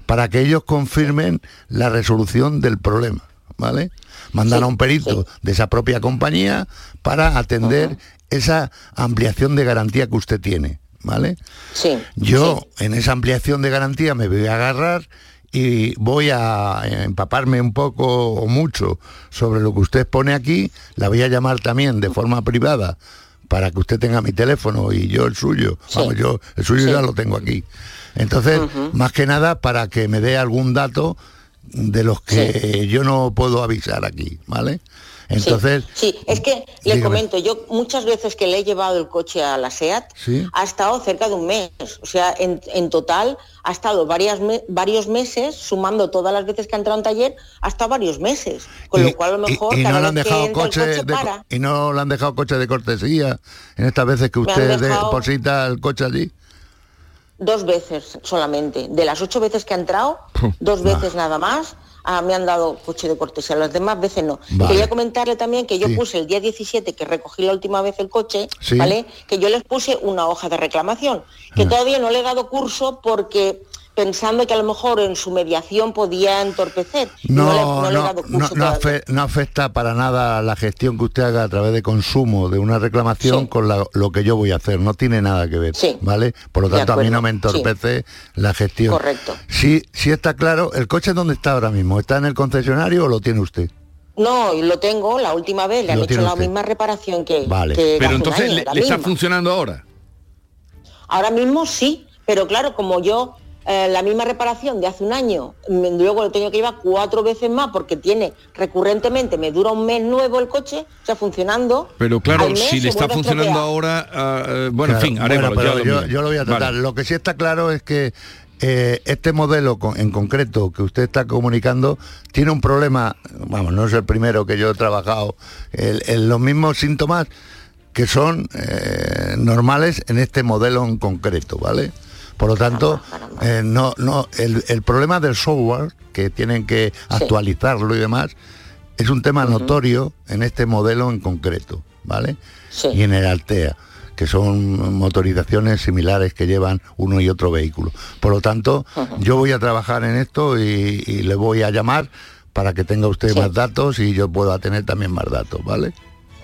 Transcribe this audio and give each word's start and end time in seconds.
para 0.06 0.28
que 0.28 0.40
ellos 0.40 0.64
confirmen 0.64 1.42
la 1.68 1.90
resolución 1.90 2.60
del 2.60 2.78
problema, 2.78 3.24
¿vale? 3.58 3.90
Mandan 4.32 4.62
a 4.62 4.66
un 4.66 4.76
perito 4.76 5.26
de 5.42 5.52
esa 5.52 5.66
propia 5.66 6.00
compañía 6.00 6.68
para 7.02 7.38
atender 7.38 7.98
esa 8.30 8.70
ampliación 8.94 9.56
de 9.56 9.64
garantía 9.64 10.06
que 10.06 10.16
usted 10.16 10.40
tiene, 10.40 10.80
¿vale? 11.02 11.36
Sí. 11.72 11.98
Yo 12.14 12.66
en 12.78 12.94
esa 12.94 13.12
ampliación 13.12 13.62
de 13.62 13.70
garantía 13.70 14.14
me 14.14 14.28
voy 14.28 14.46
a 14.46 14.54
agarrar 14.54 15.08
y 15.52 15.94
voy 15.96 16.30
a 16.30 16.82
empaparme 16.84 17.60
un 17.60 17.72
poco 17.72 18.34
o 18.34 18.46
mucho 18.46 18.98
sobre 19.30 19.60
lo 19.60 19.72
que 19.72 19.80
usted 19.80 20.06
pone 20.06 20.34
aquí, 20.34 20.70
la 20.96 21.08
voy 21.08 21.22
a 21.22 21.28
llamar 21.28 21.60
también 21.60 22.00
de 22.00 22.10
forma 22.10 22.42
privada 22.42 22.98
para 23.48 23.70
que 23.70 23.78
usted 23.78 23.98
tenga 23.98 24.20
mi 24.22 24.32
teléfono 24.32 24.92
y 24.92 25.08
yo 25.08 25.26
el 25.26 25.36
suyo. 25.36 25.78
Vamos, 25.94 26.16
yo 26.16 26.40
el 26.56 26.64
suyo 26.64 26.86
ya 26.86 27.00
lo 27.00 27.12
tengo 27.12 27.36
aquí. 27.36 27.64
Entonces, 28.14 28.60
más 28.92 29.12
que 29.12 29.26
nada 29.26 29.60
para 29.60 29.88
que 29.88 30.08
me 30.08 30.20
dé 30.20 30.36
algún 30.36 30.74
dato 30.74 31.16
de 31.62 32.04
los 32.04 32.20
que 32.22 32.86
yo 32.88 33.04
no 33.04 33.32
puedo 33.34 33.62
avisar 33.62 34.04
aquí, 34.04 34.38
¿vale? 34.46 34.80
Entonces, 35.28 35.84
sí, 35.94 36.16
es 36.26 36.40
que 36.40 36.64
le 36.84 37.00
comento, 37.00 37.38
yo 37.38 37.64
muchas 37.68 38.04
veces 38.04 38.36
que 38.36 38.46
le 38.46 38.58
he 38.58 38.64
llevado 38.64 38.98
el 38.98 39.08
coche 39.08 39.42
a 39.42 39.58
la 39.58 39.70
SEAT, 39.70 40.04
ha 40.52 40.62
estado 40.62 41.00
cerca 41.00 41.28
de 41.28 41.34
un 41.34 41.46
mes, 41.46 41.70
o 42.00 42.06
sea, 42.06 42.34
en, 42.38 42.90
total 42.90 43.36
ha 43.64 43.72
estado 43.72 44.06
varias 44.06 44.38
varios 44.68 45.08
meses, 45.08 45.56
sumando 45.56 46.10
todas 46.10 46.32
las 46.32 46.46
veces 46.46 46.68
que 46.68 46.76
ha 46.76 46.78
entrado 46.78 46.98
en 46.98 47.02
taller, 47.02 47.36
hasta 47.60 47.88
varios 47.88 48.20
meses, 48.20 48.66
con 48.88 49.02
lo 49.02 49.12
cual 49.16 49.34
a 49.34 49.38
lo 49.38 49.48
mejor 49.48 49.76
y, 49.76 49.82
no 49.82 50.00
le 50.00 50.06
han 50.06 50.14
dejado 50.14 50.52
coche, 50.52 51.02
y 51.50 51.58
no 51.58 51.92
le 51.92 52.00
han 52.00 52.08
dejado 52.08 52.34
coche 52.34 52.56
de 52.56 52.68
cortesía 52.68 53.40
en 53.76 53.86
estas 53.86 54.06
veces 54.06 54.30
que 54.30 54.38
usted 54.38 54.78
deposita 54.78 55.66
el 55.66 55.80
coche 55.80 56.04
allí. 56.04 56.30
Dos 57.38 57.66
veces 57.66 58.18
solamente. 58.22 58.88
De 58.88 59.04
las 59.04 59.20
ocho 59.20 59.40
veces 59.40 59.64
que 59.64 59.74
ha 59.74 59.76
entrado, 59.76 60.18
dos 60.60 60.82
veces 60.82 61.14
nada 61.14 61.38
más, 61.38 61.76
ah, 62.06 62.22
me 62.22 62.34
han 62.34 62.46
dado 62.46 62.78
coche 62.78 63.08
de 63.08 63.18
cortesía, 63.18 63.56
las 63.56 63.72
demás 63.72 64.00
veces 64.00 64.24
no. 64.24 64.40
Quería 64.66 64.88
comentarle 64.88 65.36
también 65.36 65.66
que 65.66 65.78
yo 65.78 65.94
puse 65.94 66.18
el 66.18 66.26
día 66.26 66.40
17, 66.40 66.94
que 66.94 67.04
recogí 67.04 67.42
la 67.42 67.52
última 67.52 67.82
vez 67.82 67.96
el 67.98 68.08
coche, 68.08 68.48
¿vale? 68.76 69.04
Que 69.26 69.38
yo 69.38 69.48
les 69.48 69.62
puse 69.64 69.98
una 70.00 70.26
hoja 70.28 70.48
de 70.48 70.56
reclamación, 70.56 71.22
que 71.54 71.62
ah. 71.62 71.68
todavía 71.68 71.98
no 71.98 72.10
le 72.10 72.20
he 72.20 72.22
dado 72.22 72.48
curso 72.48 73.00
porque 73.02 73.62
pensando 73.96 74.46
que 74.46 74.52
a 74.52 74.58
lo 74.58 74.62
mejor 74.62 75.00
en 75.00 75.16
su 75.16 75.30
mediación 75.30 75.94
podía 75.94 76.42
entorpecer. 76.42 77.08
No, 77.28 77.90
no, 77.90 79.22
afecta 79.22 79.72
para 79.72 79.94
nada 79.94 80.42
la 80.42 80.54
gestión 80.54 80.98
que 80.98 81.04
usted 81.04 81.22
haga 81.22 81.44
a 81.44 81.48
través 81.48 81.72
de 81.72 81.82
consumo 81.82 82.50
de 82.50 82.58
una 82.58 82.78
reclamación 82.78 83.46
con 83.46 83.68
lo 83.68 84.12
que 84.12 84.22
yo 84.22 84.36
voy 84.36 84.52
a 84.52 84.56
hacer. 84.56 84.78
No 84.78 84.92
tiene 84.94 85.22
nada 85.22 85.48
que 85.48 85.58
ver, 85.58 85.74
¿vale? 86.02 86.34
Por 86.52 86.64
lo 86.64 86.70
tanto, 86.70 86.92
a 86.92 86.96
mí 86.96 87.10
no 87.10 87.22
me 87.22 87.30
entorpece 87.30 88.04
la 88.34 88.52
gestión. 88.52 88.92
Correcto. 88.92 89.34
Sí, 89.48 89.82
sí 89.92 90.10
está 90.10 90.34
claro. 90.34 90.72
¿El 90.74 90.86
coche 90.86 91.14
dónde 91.14 91.32
está 91.32 91.52
ahora 91.52 91.70
mismo? 91.70 91.98
¿Está 91.98 92.18
en 92.18 92.26
el 92.26 92.34
concesionario 92.34 93.06
o 93.06 93.08
lo 93.08 93.20
tiene 93.20 93.40
usted? 93.40 93.70
No, 94.18 94.52
lo 94.52 94.78
tengo, 94.78 95.18
la 95.18 95.34
última 95.34 95.66
vez 95.66 95.86
le 95.86 95.92
han 95.92 96.02
hecho 96.02 96.20
la 96.20 96.36
misma 96.36 96.62
reparación 96.62 97.24
que... 97.24 97.46
Vale. 97.46 97.74
Pero 97.74 98.14
entonces, 98.14 98.50
¿le, 98.50 98.80
está 98.80 98.98
funcionando 98.98 99.50
ahora? 99.50 99.84
Ahora 101.08 101.30
mismo 101.30 101.66
sí, 101.66 102.06
pero 102.26 102.46
claro, 102.46 102.74
como 102.74 103.00
yo 103.00 103.36
eh, 103.68 103.88
la 103.90 104.02
misma 104.02 104.24
reparación 104.24 104.80
de 104.80 104.86
hace 104.86 105.02
un 105.02 105.12
año, 105.12 105.54
luego 105.68 106.22
lo 106.22 106.30
tengo 106.30 106.52
que 106.52 106.58
llevar 106.58 106.76
cuatro 106.80 107.24
veces 107.24 107.50
más 107.50 107.70
porque 107.72 107.96
tiene 107.96 108.32
recurrentemente, 108.54 109.38
me 109.38 109.50
dura 109.50 109.72
un 109.72 109.84
mes 109.84 110.00
nuevo 110.04 110.38
el 110.38 110.46
coche, 110.46 110.86
o 111.02 111.06
sea, 111.06 111.16
funcionando. 111.16 111.88
Pero 111.98 112.20
claro, 112.20 112.54
si 112.54 112.78
le 112.78 112.90
está 112.90 113.08
funcionando 113.08 113.58
ahora, 113.58 114.08
ah, 114.12 114.44
eh, 114.46 114.70
bueno, 114.72 114.94
en 114.94 115.00
fin, 115.00 115.18
haremos. 115.18 115.52
yo, 115.84 116.22
lo 116.22 116.28
voy 116.28 116.36
a 116.36 116.44
tratar. 116.44 116.74
Lo 116.74 116.94
que 116.94 117.02
sí 117.02 117.14
está 117.14 117.34
claro 117.34 117.72
es 117.72 117.82
que 117.82 118.14
eh, 118.60 119.02
este 119.04 119.32
modelo 119.32 119.80
en 119.96 120.12
concreto 120.12 120.70
que 120.70 120.84
usted 120.84 121.02
está 121.02 121.24
comunicando 121.24 121.98
tiene 122.30 122.52
un 122.52 122.60
problema, 122.60 123.16
vamos, 123.48 123.72
no 123.72 123.86
es 123.86 123.92
el 123.94 124.04
primero 124.04 124.46
que 124.46 124.58
yo 124.58 124.70
he 124.70 124.74
trabajado, 124.74 125.34
en 125.72 126.28
los 126.28 126.38
mismos 126.38 126.78
síntomas 126.78 127.26
que 127.92 128.06
son 128.06 128.48
normales 129.38 130.04
en 130.06 130.20
este 130.20 130.44
modelo 130.44 130.84
en 130.84 130.98
concreto, 130.98 131.58
¿vale? 131.58 131.90
Por 132.36 132.48
lo 132.48 132.56
tanto, 132.56 133.00
eh, 133.40 133.62
no, 133.64 133.94
no, 133.96 134.28
el, 134.38 134.82
problema 134.82 135.20
del 135.20 135.34
software, 135.34 135.92
que 136.12 136.30
tienen 136.30 136.66
que 136.66 136.92
actualizarlo 137.08 137.94
y 137.96 137.98
demás, 137.98 138.36
es 138.96 139.10
un 139.10 139.22
tema 139.22 139.44
notorio 139.44 140.12
en 140.28 140.42
este 140.42 140.66
modelo 140.66 141.10
en 141.10 141.20
concreto, 141.20 141.82
¿vale? 142.04 142.36
Y 142.92 143.02
en 143.02 143.14
el 143.14 143.26
Altea 143.26 143.76
que 144.16 144.26
son 144.26 144.94
motorizaciones 144.94 145.82
similares 145.82 146.32
que 146.34 146.46
llevan 146.46 146.80
uno 146.96 147.20
y 147.20 147.28
otro 147.28 147.50
vehículo. 147.50 147.92
Por 148.18 148.32
lo 148.32 148.40
tanto, 148.40 148.86
yo 149.18 149.36
voy 149.36 149.52
a 149.52 149.58
trabajar 149.58 150.04
en 150.04 150.16
esto 150.16 150.58
y, 150.58 151.22
le 151.22 151.34
voy 151.34 151.62
a 151.62 151.70
llamar 151.70 152.08
para 152.52 152.72
que 152.72 152.82
tenga 152.82 153.08
usted 153.08 153.36
más 153.36 153.52
datos 153.52 153.98
y 153.98 154.14
yo 154.14 154.28
pueda 154.28 154.58
tener 154.58 154.84
también 154.84 155.12
más 155.12 155.26
datos, 155.30 155.62
¿vale? 155.62 155.92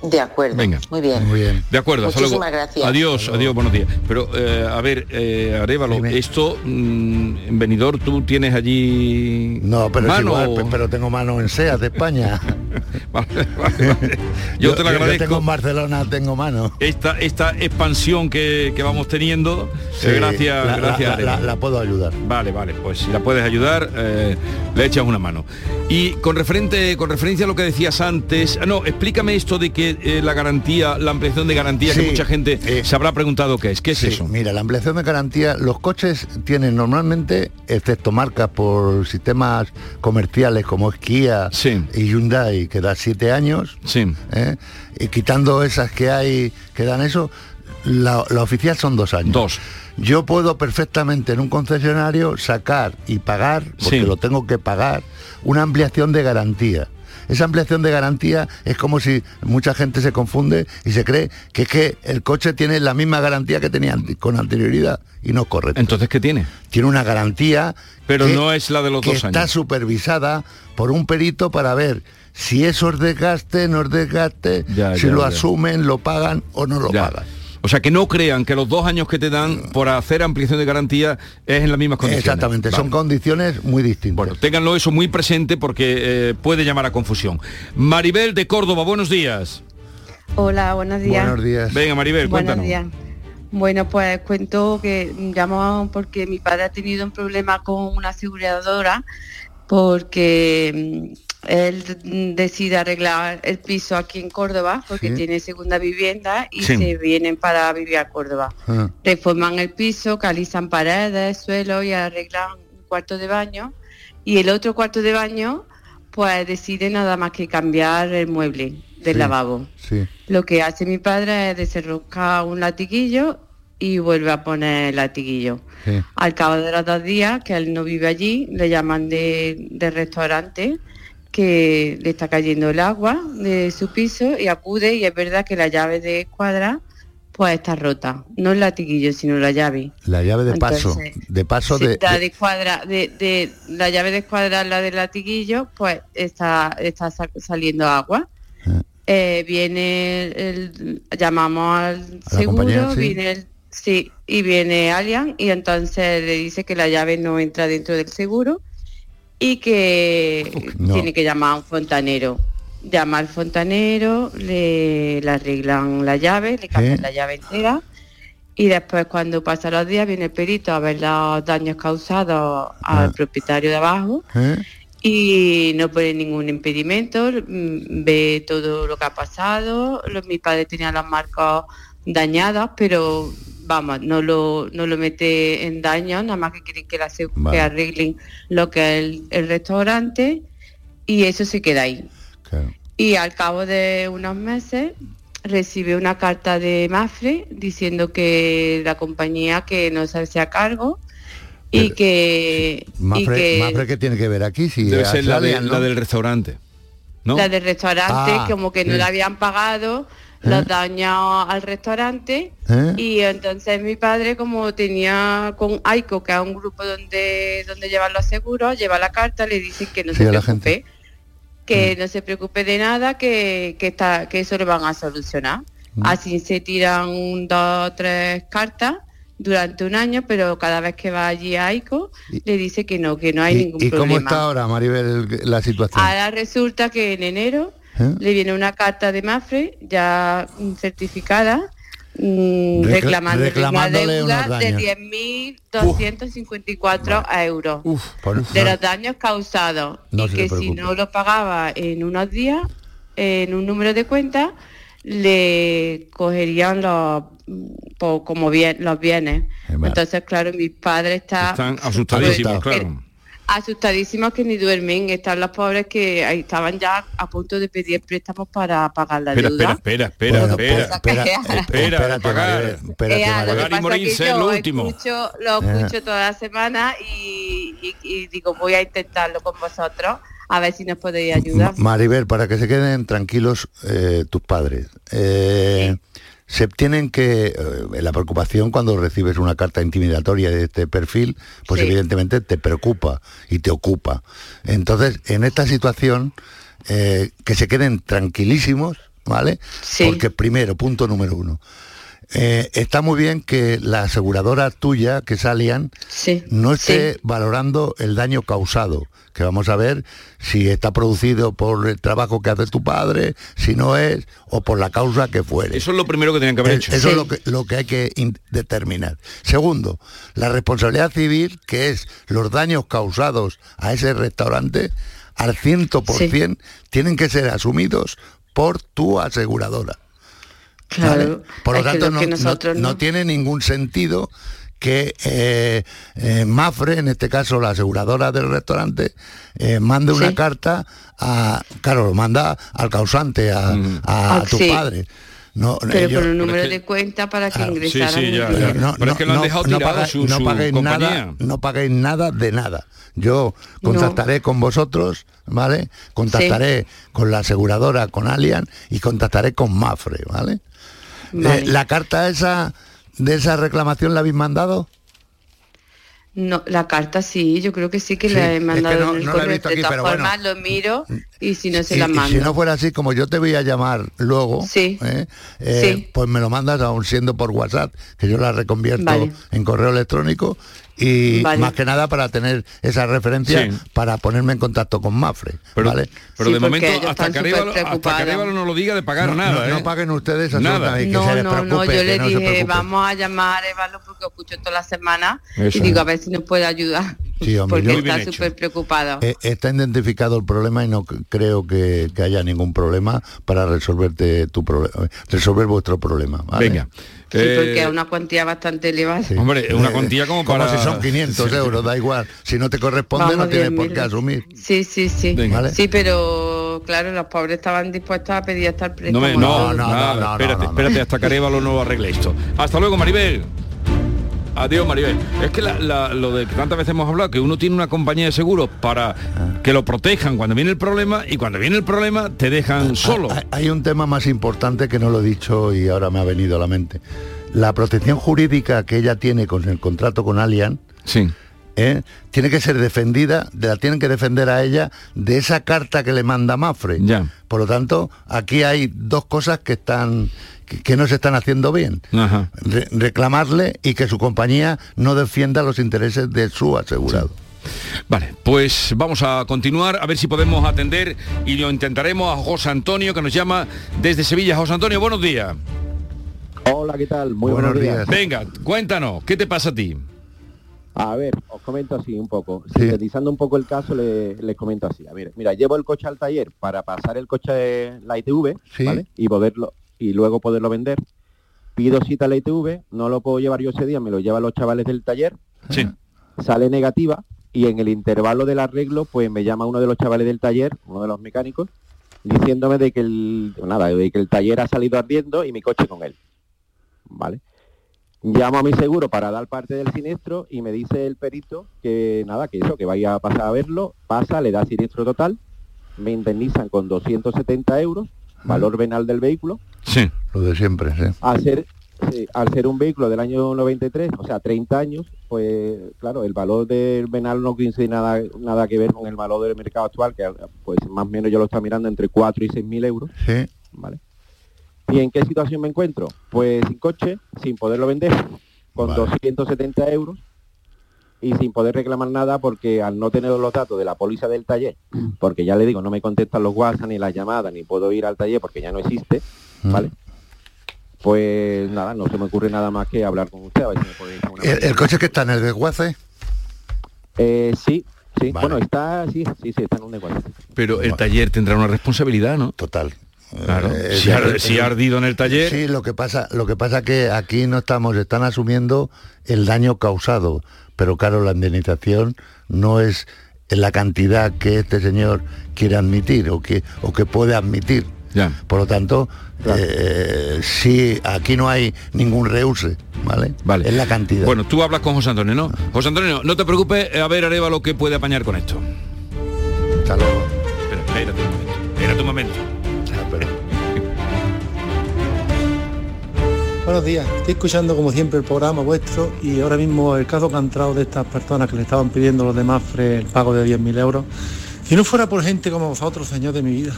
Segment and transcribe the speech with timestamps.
[0.02, 0.56] De acuerdo.
[0.56, 0.80] Venga.
[0.90, 1.26] Muy bien.
[1.28, 1.64] Muy bien.
[1.70, 2.06] De acuerdo.
[2.06, 2.84] Muchísimas gracias.
[2.84, 3.86] Adiós, adiós, buenos días.
[4.08, 10.08] Pero, eh, a ver, eh, Arevalo, esto, mm, en Benidorm, tú tienes allí No, pero
[10.08, 12.40] mano, pero tengo mano en SEA de España.
[14.58, 15.24] Yo, te lo agradezco.
[15.24, 16.72] Yo tengo en Barcelona, tengo mano.
[16.80, 19.70] Esta, esta expansión que, vamos teniendo,
[20.02, 22.12] eh, gracias, la, gracias la, puedo ayudar.
[22.26, 24.36] Vale, vale, pues si la puedes ayudar, eh,
[24.74, 25.44] le echas una mano.
[25.88, 29.70] Y con referente, con referencia a lo que decías antes, ah, no, explícame esto de
[29.70, 33.58] que eh, la garantía, la ampliación de garantía, que mucha gente eh, se habrá preguntado
[33.58, 33.80] qué es.
[33.80, 34.28] ¿Qué es eso?
[34.28, 40.90] Mira, la ampliación de garantía, los coches tienen normalmente, excepto marcas por sistemas comerciales como
[40.92, 41.50] Kia
[41.94, 43.78] y Hyundai, que da siete años,
[44.32, 44.56] ¿eh?
[44.98, 47.30] y quitando esas que hay que dan eso,
[47.84, 49.32] la, oficial son dos años.
[49.32, 49.60] Dos
[49.96, 55.02] yo puedo perfectamente en un concesionario sacar y pagar, porque lo tengo que pagar,
[55.44, 56.88] una ampliación de garantía.
[57.28, 61.62] Esa ampliación de garantía es como si mucha gente se confunde y se cree que
[61.62, 65.80] es que el coche tiene la misma garantía que tenía con anterioridad y no correcto.
[65.80, 66.46] Entonces, ¿qué tiene?
[66.70, 67.74] Tiene una garantía
[68.06, 69.36] pero no es la de los que dos años.
[69.36, 70.44] Está supervisada
[70.74, 72.02] por un perito para ver
[72.32, 74.64] si eso es desgaste, no es desgaste,
[74.96, 77.24] si lo asumen, lo pagan o no lo pagan.
[77.64, 80.58] O sea, que no crean que los dos años que te dan por hacer ampliación
[80.58, 82.26] de garantía es en las mismas condiciones.
[82.26, 84.16] Exactamente, son condiciones muy distintas.
[84.16, 87.40] Bueno, ténganlo eso muy presente porque eh, puede llamar a confusión.
[87.76, 89.62] Maribel de Córdoba, buenos días.
[90.34, 91.24] Hola, buenos días.
[91.24, 91.72] Buenos días.
[91.72, 92.66] Venga, Maribel, cuéntanos.
[93.52, 99.04] Bueno, pues cuento que llamo porque mi padre ha tenido un problema con una aseguradora
[99.68, 101.12] porque
[101.48, 107.36] él decide arreglar el piso aquí en Córdoba porque tiene segunda vivienda y se vienen
[107.36, 108.54] para vivir a Córdoba.
[108.68, 108.90] Ah.
[109.02, 113.72] Reforman el piso, calizan paredes, suelo y arreglan un cuarto de baño.
[114.24, 115.66] Y el otro cuarto de baño,
[116.12, 119.66] pues decide nada más que cambiar el mueble del lavabo.
[120.28, 123.40] Lo que hace mi padre es desenroscar un latiguillo
[123.80, 125.60] y vuelve a poner el latiguillo.
[126.14, 129.90] Al cabo de los dos días, que él no vive allí, le llaman de, de
[129.90, 130.78] restaurante
[131.32, 135.56] que le está cayendo el agua de su piso y acude y es verdad que
[135.56, 136.80] la llave de escuadra
[137.32, 139.92] pues está rota, no el latiguillo, sino la llave.
[140.04, 140.94] La llave de paso,
[141.28, 146.00] de paso de, la de, escuadra, de, la llave de escuadra, la del latiguillo, pues
[146.12, 148.28] está, está saliendo agua.
[148.66, 148.82] Ah.
[149.06, 156.34] Eh, viene el, llamamos al seguro, viene el, sí, y viene Allian y entonces le
[156.34, 158.60] dice que la llave no entra dentro del seguro
[159.42, 160.52] y que
[160.92, 162.38] tiene que llamar a un fontanero.
[162.84, 167.82] Llama al fontanero, le, arreglan la llave, le cambian la llave entera
[168.54, 173.08] y después cuando pasan los días viene el perito a ver los daños causados al
[173.08, 173.12] ah.
[173.14, 174.22] propietario de abajo
[175.02, 180.66] y no pone ningún impedimento, mm, ve todo lo que ha pasado, los, mi padre
[180.66, 181.64] tenía las marcas
[182.06, 183.32] dañadas, pero
[183.64, 187.08] vamos, no lo, no lo mete en daño, nada más que quieren que, la,
[187.64, 188.16] arreglen
[188.48, 190.42] lo que es el, restaurante
[191.06, 192.08] y eso se queda ahí.
[192.96, 194.92] Y al cabo de unos meses
[195.42, 200.98] recibe una carta de Mafre diciendo que la compañía que no se hace a cargo
[201.70, 202.86] y que...
[202.98, 204.68] Mafre, y que, tiene que ver aquí?
[204.68, 206.58] Si Debe ser la, del restaurante.
[207.24, 207.36] ¿no?
[207.36, 210.06] La del restaurante, ah, como que no le habían pagado
[210.42, 210.64] los ¿Eh?
[210.66, 212.94] daños al restaurante ¿Eh?
[212.96, 218.12] y entonces mi padre como tenía con AICO que es un grupo donde donde llevan
[218.12, 220.84] los seguros lleva la carta le dicen que no se preocupe
[221.64, 222.00] que mm.
[222.00, 225.60] no se preocupe de nada que, que está que eso lo van a solucionar
[225.94, 226.06] mm.
[226.06, 228.96] así se tiran un dos tres cartas
[229.42, 232.12] durante un año, pero cada vez que va allí a AICO
[232.44, 233.96] le dice que no, que no hay ningún problema.
[233.96, 236.00] ¿Y cómo está ahora, Maribel, la situación?
[236.00, 237.72] Ahora resulta que en enero
[238.02, 238.14] ¿Eh?
[238.18, 240.48] le viene una carta de Mafre ya
[240.78, 241.70] certificada
[242.18, 244.76] mm, reclamando una deuda de
[245.72, 247.82] 10.254 euros.
[248.52, 250.00] De los daños causados.
[250.10, 252.62] Y que si no lo pagaba en unos días
[253.16, 254.54] en un número de cuenta
[255.02, 257.24] le cogerían los
[257.98, 259.44] como bien los bienes.
[259.68, 263.02] Entonces claro mi padre está están asustadísimos claro
[263.56, 265.10] asustadísimos que ni duermen.
[265.10, 269.34] Están los pobres que ahí estaban ya a punto de pedir préstamos para pagar la
[269.34, 269.72] deuda.
[269.72, 271.24] Espera, espera, espera, espera,
[271.60, 272.78] espera, pagar.
[272.96, 274.88] Pagar y morirse lo último.
[274.88, 275.76] Escucho, lo eh.
[275.76, 280.98] escucho toda la semana y, digo, voy a intentarlo con vosotros a ver si nos
[280.98, 281.72] podéis ayudar.
[281.78, 284.88] Maribel, para que se queden tranquilos eh, tus padres.
[285.10, 285.96] Eh,
[286.52, 291.80] se tienen que, eh, la preocupación cuando recibes una carta intimidatoria de este perfil, pues
[291.80, 294.22] evidentemente te preocupa y te ocupa.
[294.64, 296.34] Entonces, en esta situación,
[296.90, 299.60] eh, que se queden tranquilísimos, ¿vale?
[300.04, 301.58] Porque primero, punto número uno,
[302.34, 305.44] eh, está muy bien que la aseguradora tuya, que es
[306.50, 309.04] no esté valorando el daño causado,
[309.34, 310.04] que vamos a ver
[310.38, 314.78] si está producido por el trabajo que hace tu padre, si no es, o por
[314.78, 315.76] la causa que fuere.
[315.76, 316.92] Eso es lo primero que tenían que haber hecho.
[316.94, 318.12] Eso es lo que, lo que hay que
[318.50, 319.18] determinar.
[319.42, 319.98] Segundo,
[320.34, 324.90] la responsabilidad civil, que es los daños causados a ese restaurante,
[325.34, 326.58] al 100%
[326.90, 328.16] tienen que ser asumidos
[328.54, 329.98] por tu aseguradora.
[331.64, 332.10] Por lo tanto,
[332.74, 334.30] no, tiene ningún sentido
[334.78, 335.84] que eh,
[336.16, 339.14] eh, Mafre, en este caso la aseguradora del restaurante,
[339.54, 340.84] eh, mande una carta
[341.20, 344.02] a, claro, lo manda al causante, a, mm.
[344.04, 345.06] ah, tu padre.
[345.54, 348.80] No, pero por un número de cuenta para que ingresaran.
[348.80, 352.30] No, pero es que lo han dejado tirado su, no paguéis nada, no paguéis nada
[352.30, 352.86] de nada.
[353.14, 355.90] Yo contactaré con vosotros, ¿vale?
[356.14, 360.60] Contactaré con la aseguradora, con Allian y contactaré con Mafre, ¿vale?
[361.32, 362.74] Eh, ¿La carta esa
[363.18, 364.88] de esa reclamación la habéis mandado?
[366.34, 369.48] No, la carta sí, yo creo que sí que la he mandado en el correo.
[369.48, 371.04] de todas formas lo miro
[371.40, 372.38] y si no se la mando.
[372.38, 375.26] si no fuera así, como yo te voy a llamar luego, ¿eh?
[375.60, 379.90] Eh, pues me lo mandas aún siendo por WhatsApp, que yo la reconvierto en correo
[379.90, 380.56] electrónico
[381.02, 385.54] y más que nada para tener esa referencia para ponerme en contacto con Mafre.
[385.74, 386.08] Pero, ¿vale?
[386.36, 389.68] pero de momento, hasta que, Arevalo, no lo diga de pagar nada.
[389.68, 389.82] No, ¿eh?
[389.82, 390.98] paguen ustedes nada.
[391.06, 394.82] no, no, no, yo le dije, vamos a llamar a Arevalo porque escucho toda la
[394.82, 397.16] semana y digo, a ver si nos puede ayudar.
[397.68, 399.18] Porque está súper preocupado.
[399.22, 404.64] Eh, está identificado el problema y no creo que, haya ningún problema para resolverte tu
[404.64, 406.44] problema, resolver vuestro problema.
[406.58, 406.88] Venga.
[407.32, 409.22] Sí, porque es una cuantía bastante elevada.
[409.38, 410.68] Hombre, es una cuantía como para...
[410.68, 412.26] si son 500 euros, da igual.
[412.42, 414.44] Si no te corresponde, no tienes por qué asumir.
[414.54, 415.36] Sí, sí, sí.
[415.72, 419.18] Sí, pero claro, los pobres estaban dispuestos a pedir hasta el precio.
[419.18, 422.34] No, no, no, no, espérate, espérate hasta que Arevalo no arregle esto.
[422.58, 423.44] Hasta luego, Maribel.
[424.54, 425.16] Adiós, Maribel.
[425.42, 428.32] Es que lo de que tantas veces hemos hablado, que uno tiene una compañía de
[428.32, 429.14] seguros para
[429.62, 432.94] que lo protejan cuando viene el problema y cuando viene el problema te dejan ah,
[432.94, 433.28] solo.
[433.50, 436.56] Hay un tema más importante que no lo he dicho y ahora me ha venido
[436.56, 437.00] a la mente.
[437.54, 441.30] La protección jurídica que ella tiene con el contrato con Allianz, sí.
[441.76, 442.02] ¿Eh?
[442.30, 446.22] tiene que ser defendida, la tienen que defender a ella de esa carta que le
[446.22, 446.98] manda Mafre.
[447.00, 447.26] Ya.
[447.48, 450.30] Por lo tanto, aquí hay dos cosas que están
[450.82, 452.02] que, no se están haciendo bien.
[452.90, 457.30] reclamarle y que su compañía no defienda los intereses de su asegurado.
[458.08, 461.16] Vale, pues vamos a continuar a ver si podemos atender
[461.46, 463.66] y lo intentaremos a José Antonio que nos llama
[464.00, 464.56] desde Sevilla.
[464.56, 465.54] José Antonio, buenos días.
[466.72, 467.34] Hola, ¿qué tal?
[467.34, 468.06] Muy buenos, días.
[468.06, 469.96] Venga, cuéntanos, ¿qué te pasa a ti?
[470.94, 472.64] A ver, os comento así un poco.
[472.74, 475.06] Sintetizando un poco el caso, les comento así.
[475.06, 478.58] A ver, mira, llevo el coche al taller para pasar el coche de la ITV
[478.84, 479.06] ¿vale?
[479.16, 480.98] y poderlo y luego poderlo vender.
[481.74, 484.42] Pido cita a la ITV, no lo puedo llevar yo ese día, me lo llevan
[484.42, 485.34] los chavales del taller.
[485.70, 485.88] Sí.
[486.38, 490.26] Sale negativa y en el intervalo del arreglo, pues me llama uno de los chavales
[490.26, 491.68] del taller, uno de los mecánicos,
[492.24, 495.88] diciéndome de que el nada, de que el taller ha salido ardiendo y mi coche
[495.88, 496.16] con él.
[497.08, 497.40] ¿Vale?
[498.24, 502.22] Llamo a mi seguro para dar parte del siniestro y me dice el perito que
[502.26, 505.38] nada, que eso, que vaya a pasar a verlo, pasa, le da siniestro total,
[505.96, 508.08] me indemnizan con 270 euros,
[508.44, 509.58] valor venal del vehículo.
[509.82, 511.12] Sí, lo de siempre, sí.
[511.20, 511.66] Al ser,
[512.32, 516.68] al ser un vehículo del año 93, o sea, 30 años, pues claro, el valor
[516.68, 520.30] del venal no tiene nada, nada que ver con el valor del mercado actual, que
[520.64, 523.10] pues más o menos yo lo estoy mirando entre 4 y 6 mil euros.
[523.26, 523.46] Sí.
[523.72, 523.98] ¿Vale?
[524.92, 526.06] ¿Y en qué situación me encuentro?
[526.28, 528.12] Pues sin coche, sin poderlo vender,
[528.74, 530.18] con 270 euros
[531.22, 534.44] y sin poder reclamar nada porque al no tener los datos de la póliza del
[534.44, 534.76] taller,
[535.18, 538.04] porque ya le digo, no me contestan los WhatsApp ni las llamadas, ni puedo ir
[538.04, 539.22] al taller porque ya no existe,
[539.62, 539.90] ¿vale?
[541.00, 543.62] Pues nada, no se me ocurre nada más que hablar con usted.
[543.62, 545.96] A ver si me podéis ¿El, coche que está en el desguace?
[547.18, 547.84] Eh, sí,
[548.20, 548.30] sí.
[548.30, 550.20] Bueno, está, sí, sí, sí, está en un desguace.
[550.54, 552.52] Pero el taller tendrá una responsabilidad, ¿no?
[552.52, 552.94] Total.
[553.44, 553.70] Claro.
[553.74, 555.50] Eh, si, ha, eh, si ha ardido en el taller.
[555.50, 558.90] Sí, lo que pasa, lo que pasa que aquí no estamos, están asumiendo
[559.24, 560.42] el daño causado,
[560.76, 562.16] pero claro, la indemnización
[562.48, 563.06] no es
[563.48, 565.22] en la cantidad que este señor
[565.54, 567.86] quiere admitir o que, o que puede admitir.
[568.14, 568.30] Ya.
[568.46, 569.08] Por lo tanto,
[569.46, 573.34] eh, sí, aquí no hay ningún reuse, ¿vale?
[573.44, 573.68] Vale.
[573.68, 574.26] Es la cantidad.
[574.26, 575.50] Bueno, tú hablas con José Antonio, ¿no?
[575.72, 578.60] José Antonio, no te preocupes, a ver Areva lo que puede apañar con esto.
[579.80, 580.22] Hasta luego.
[580.70, 581.52] Espera, espérate un momento.
[581.74, 582.61] Espérate un momento.
[586.72, 590.36] Buenos días, estoy escuchando como siempre el programa vuestro y ahora mismo el caso que
[590.36, 593.78] ha entrado de estas personas que le estaban pidiendo los demás el pago de 10.000
[593.78, 594.06] euros.
[594.64, 596.72] Si no fuera por gente como vosotros, señor de mi vida,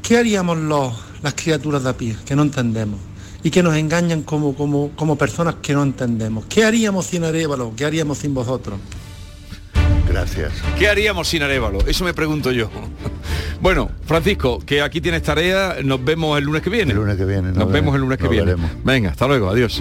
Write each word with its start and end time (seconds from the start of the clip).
¿qué 0.00 0.16
haríamos 0.16 0.56
los, 0.56 0.94
las 1.22 1.34
criaturas 1.34 1.84
de 1.84 1.90
a 1.90 1.92
pie 1.98 2.16
que 2.24 2.34
no 2.34 2.40
entendemos? 2.40 2.98
Y 3.42 3.50
que 3.50 3.62
nos 3.62 3.76
engañan 3.76 4.22
como, 4.22 4.54
como, 4.54 4.92
como 4.96 5.16
personas 5.16 5.56
que 5.60 5.74
no 5.74 5.82
entendemos. 5.82 6.46
¿Qué 6.46 6.64
haríamos 6.64 7.04
sin 7.04 7.22
Arevalo? 7.22 7.74
¿Qué 7.76 7.84
haríamos 7.84 8.16
sin 8.16 8.32
vosotros? 8.32 8.80
Gracias. 10.10 10.52
¿Qué 10.76 10.88
haríamos 10.88 11.28
sin 11.28 11.42
Arevalo? 11.42 11.78
Eso 11.86 12.04
me 12.04 12.12
pregunto 12.12 12.50
yo. 12.50 12.68
Bueno, 13.60 13.90
Francisco, 14.06 14.58
que 14.64 14.82
aquí 14.82 15.00
tienes 15.00 15.22
tarea, 15.22 15.76
nos 15.84 16.02
vemos 16.04 16.36
el 16.36 16.44
lunes 16.44 16.62
que 16.62 16.70
viene. 16.70 16.90
El 16.90 16.98
lunes 16.98 17.16
que 17.16 17.24
viene. 17.24 17.52
Nos, 17.52 17.70
vemos 17.70 17.94
el 17.94 18.00
lunes 18.00 18.18
que 18.18 18.24
nos 18.24 18.30
viene. 18.32 18.46
veremos. 18.46 18.70
Venga, 18.82 19.10
hasta 19.10 19.26
luego, 19.28 19.50
adiós. 19.50 19.80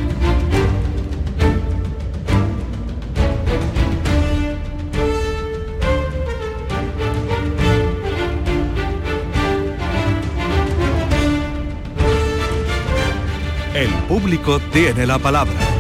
El 13.74 13.90
público 14.08 14.60
tiene 14.74 15.08
la 15.08 15.18
palabra. 15.18 15.79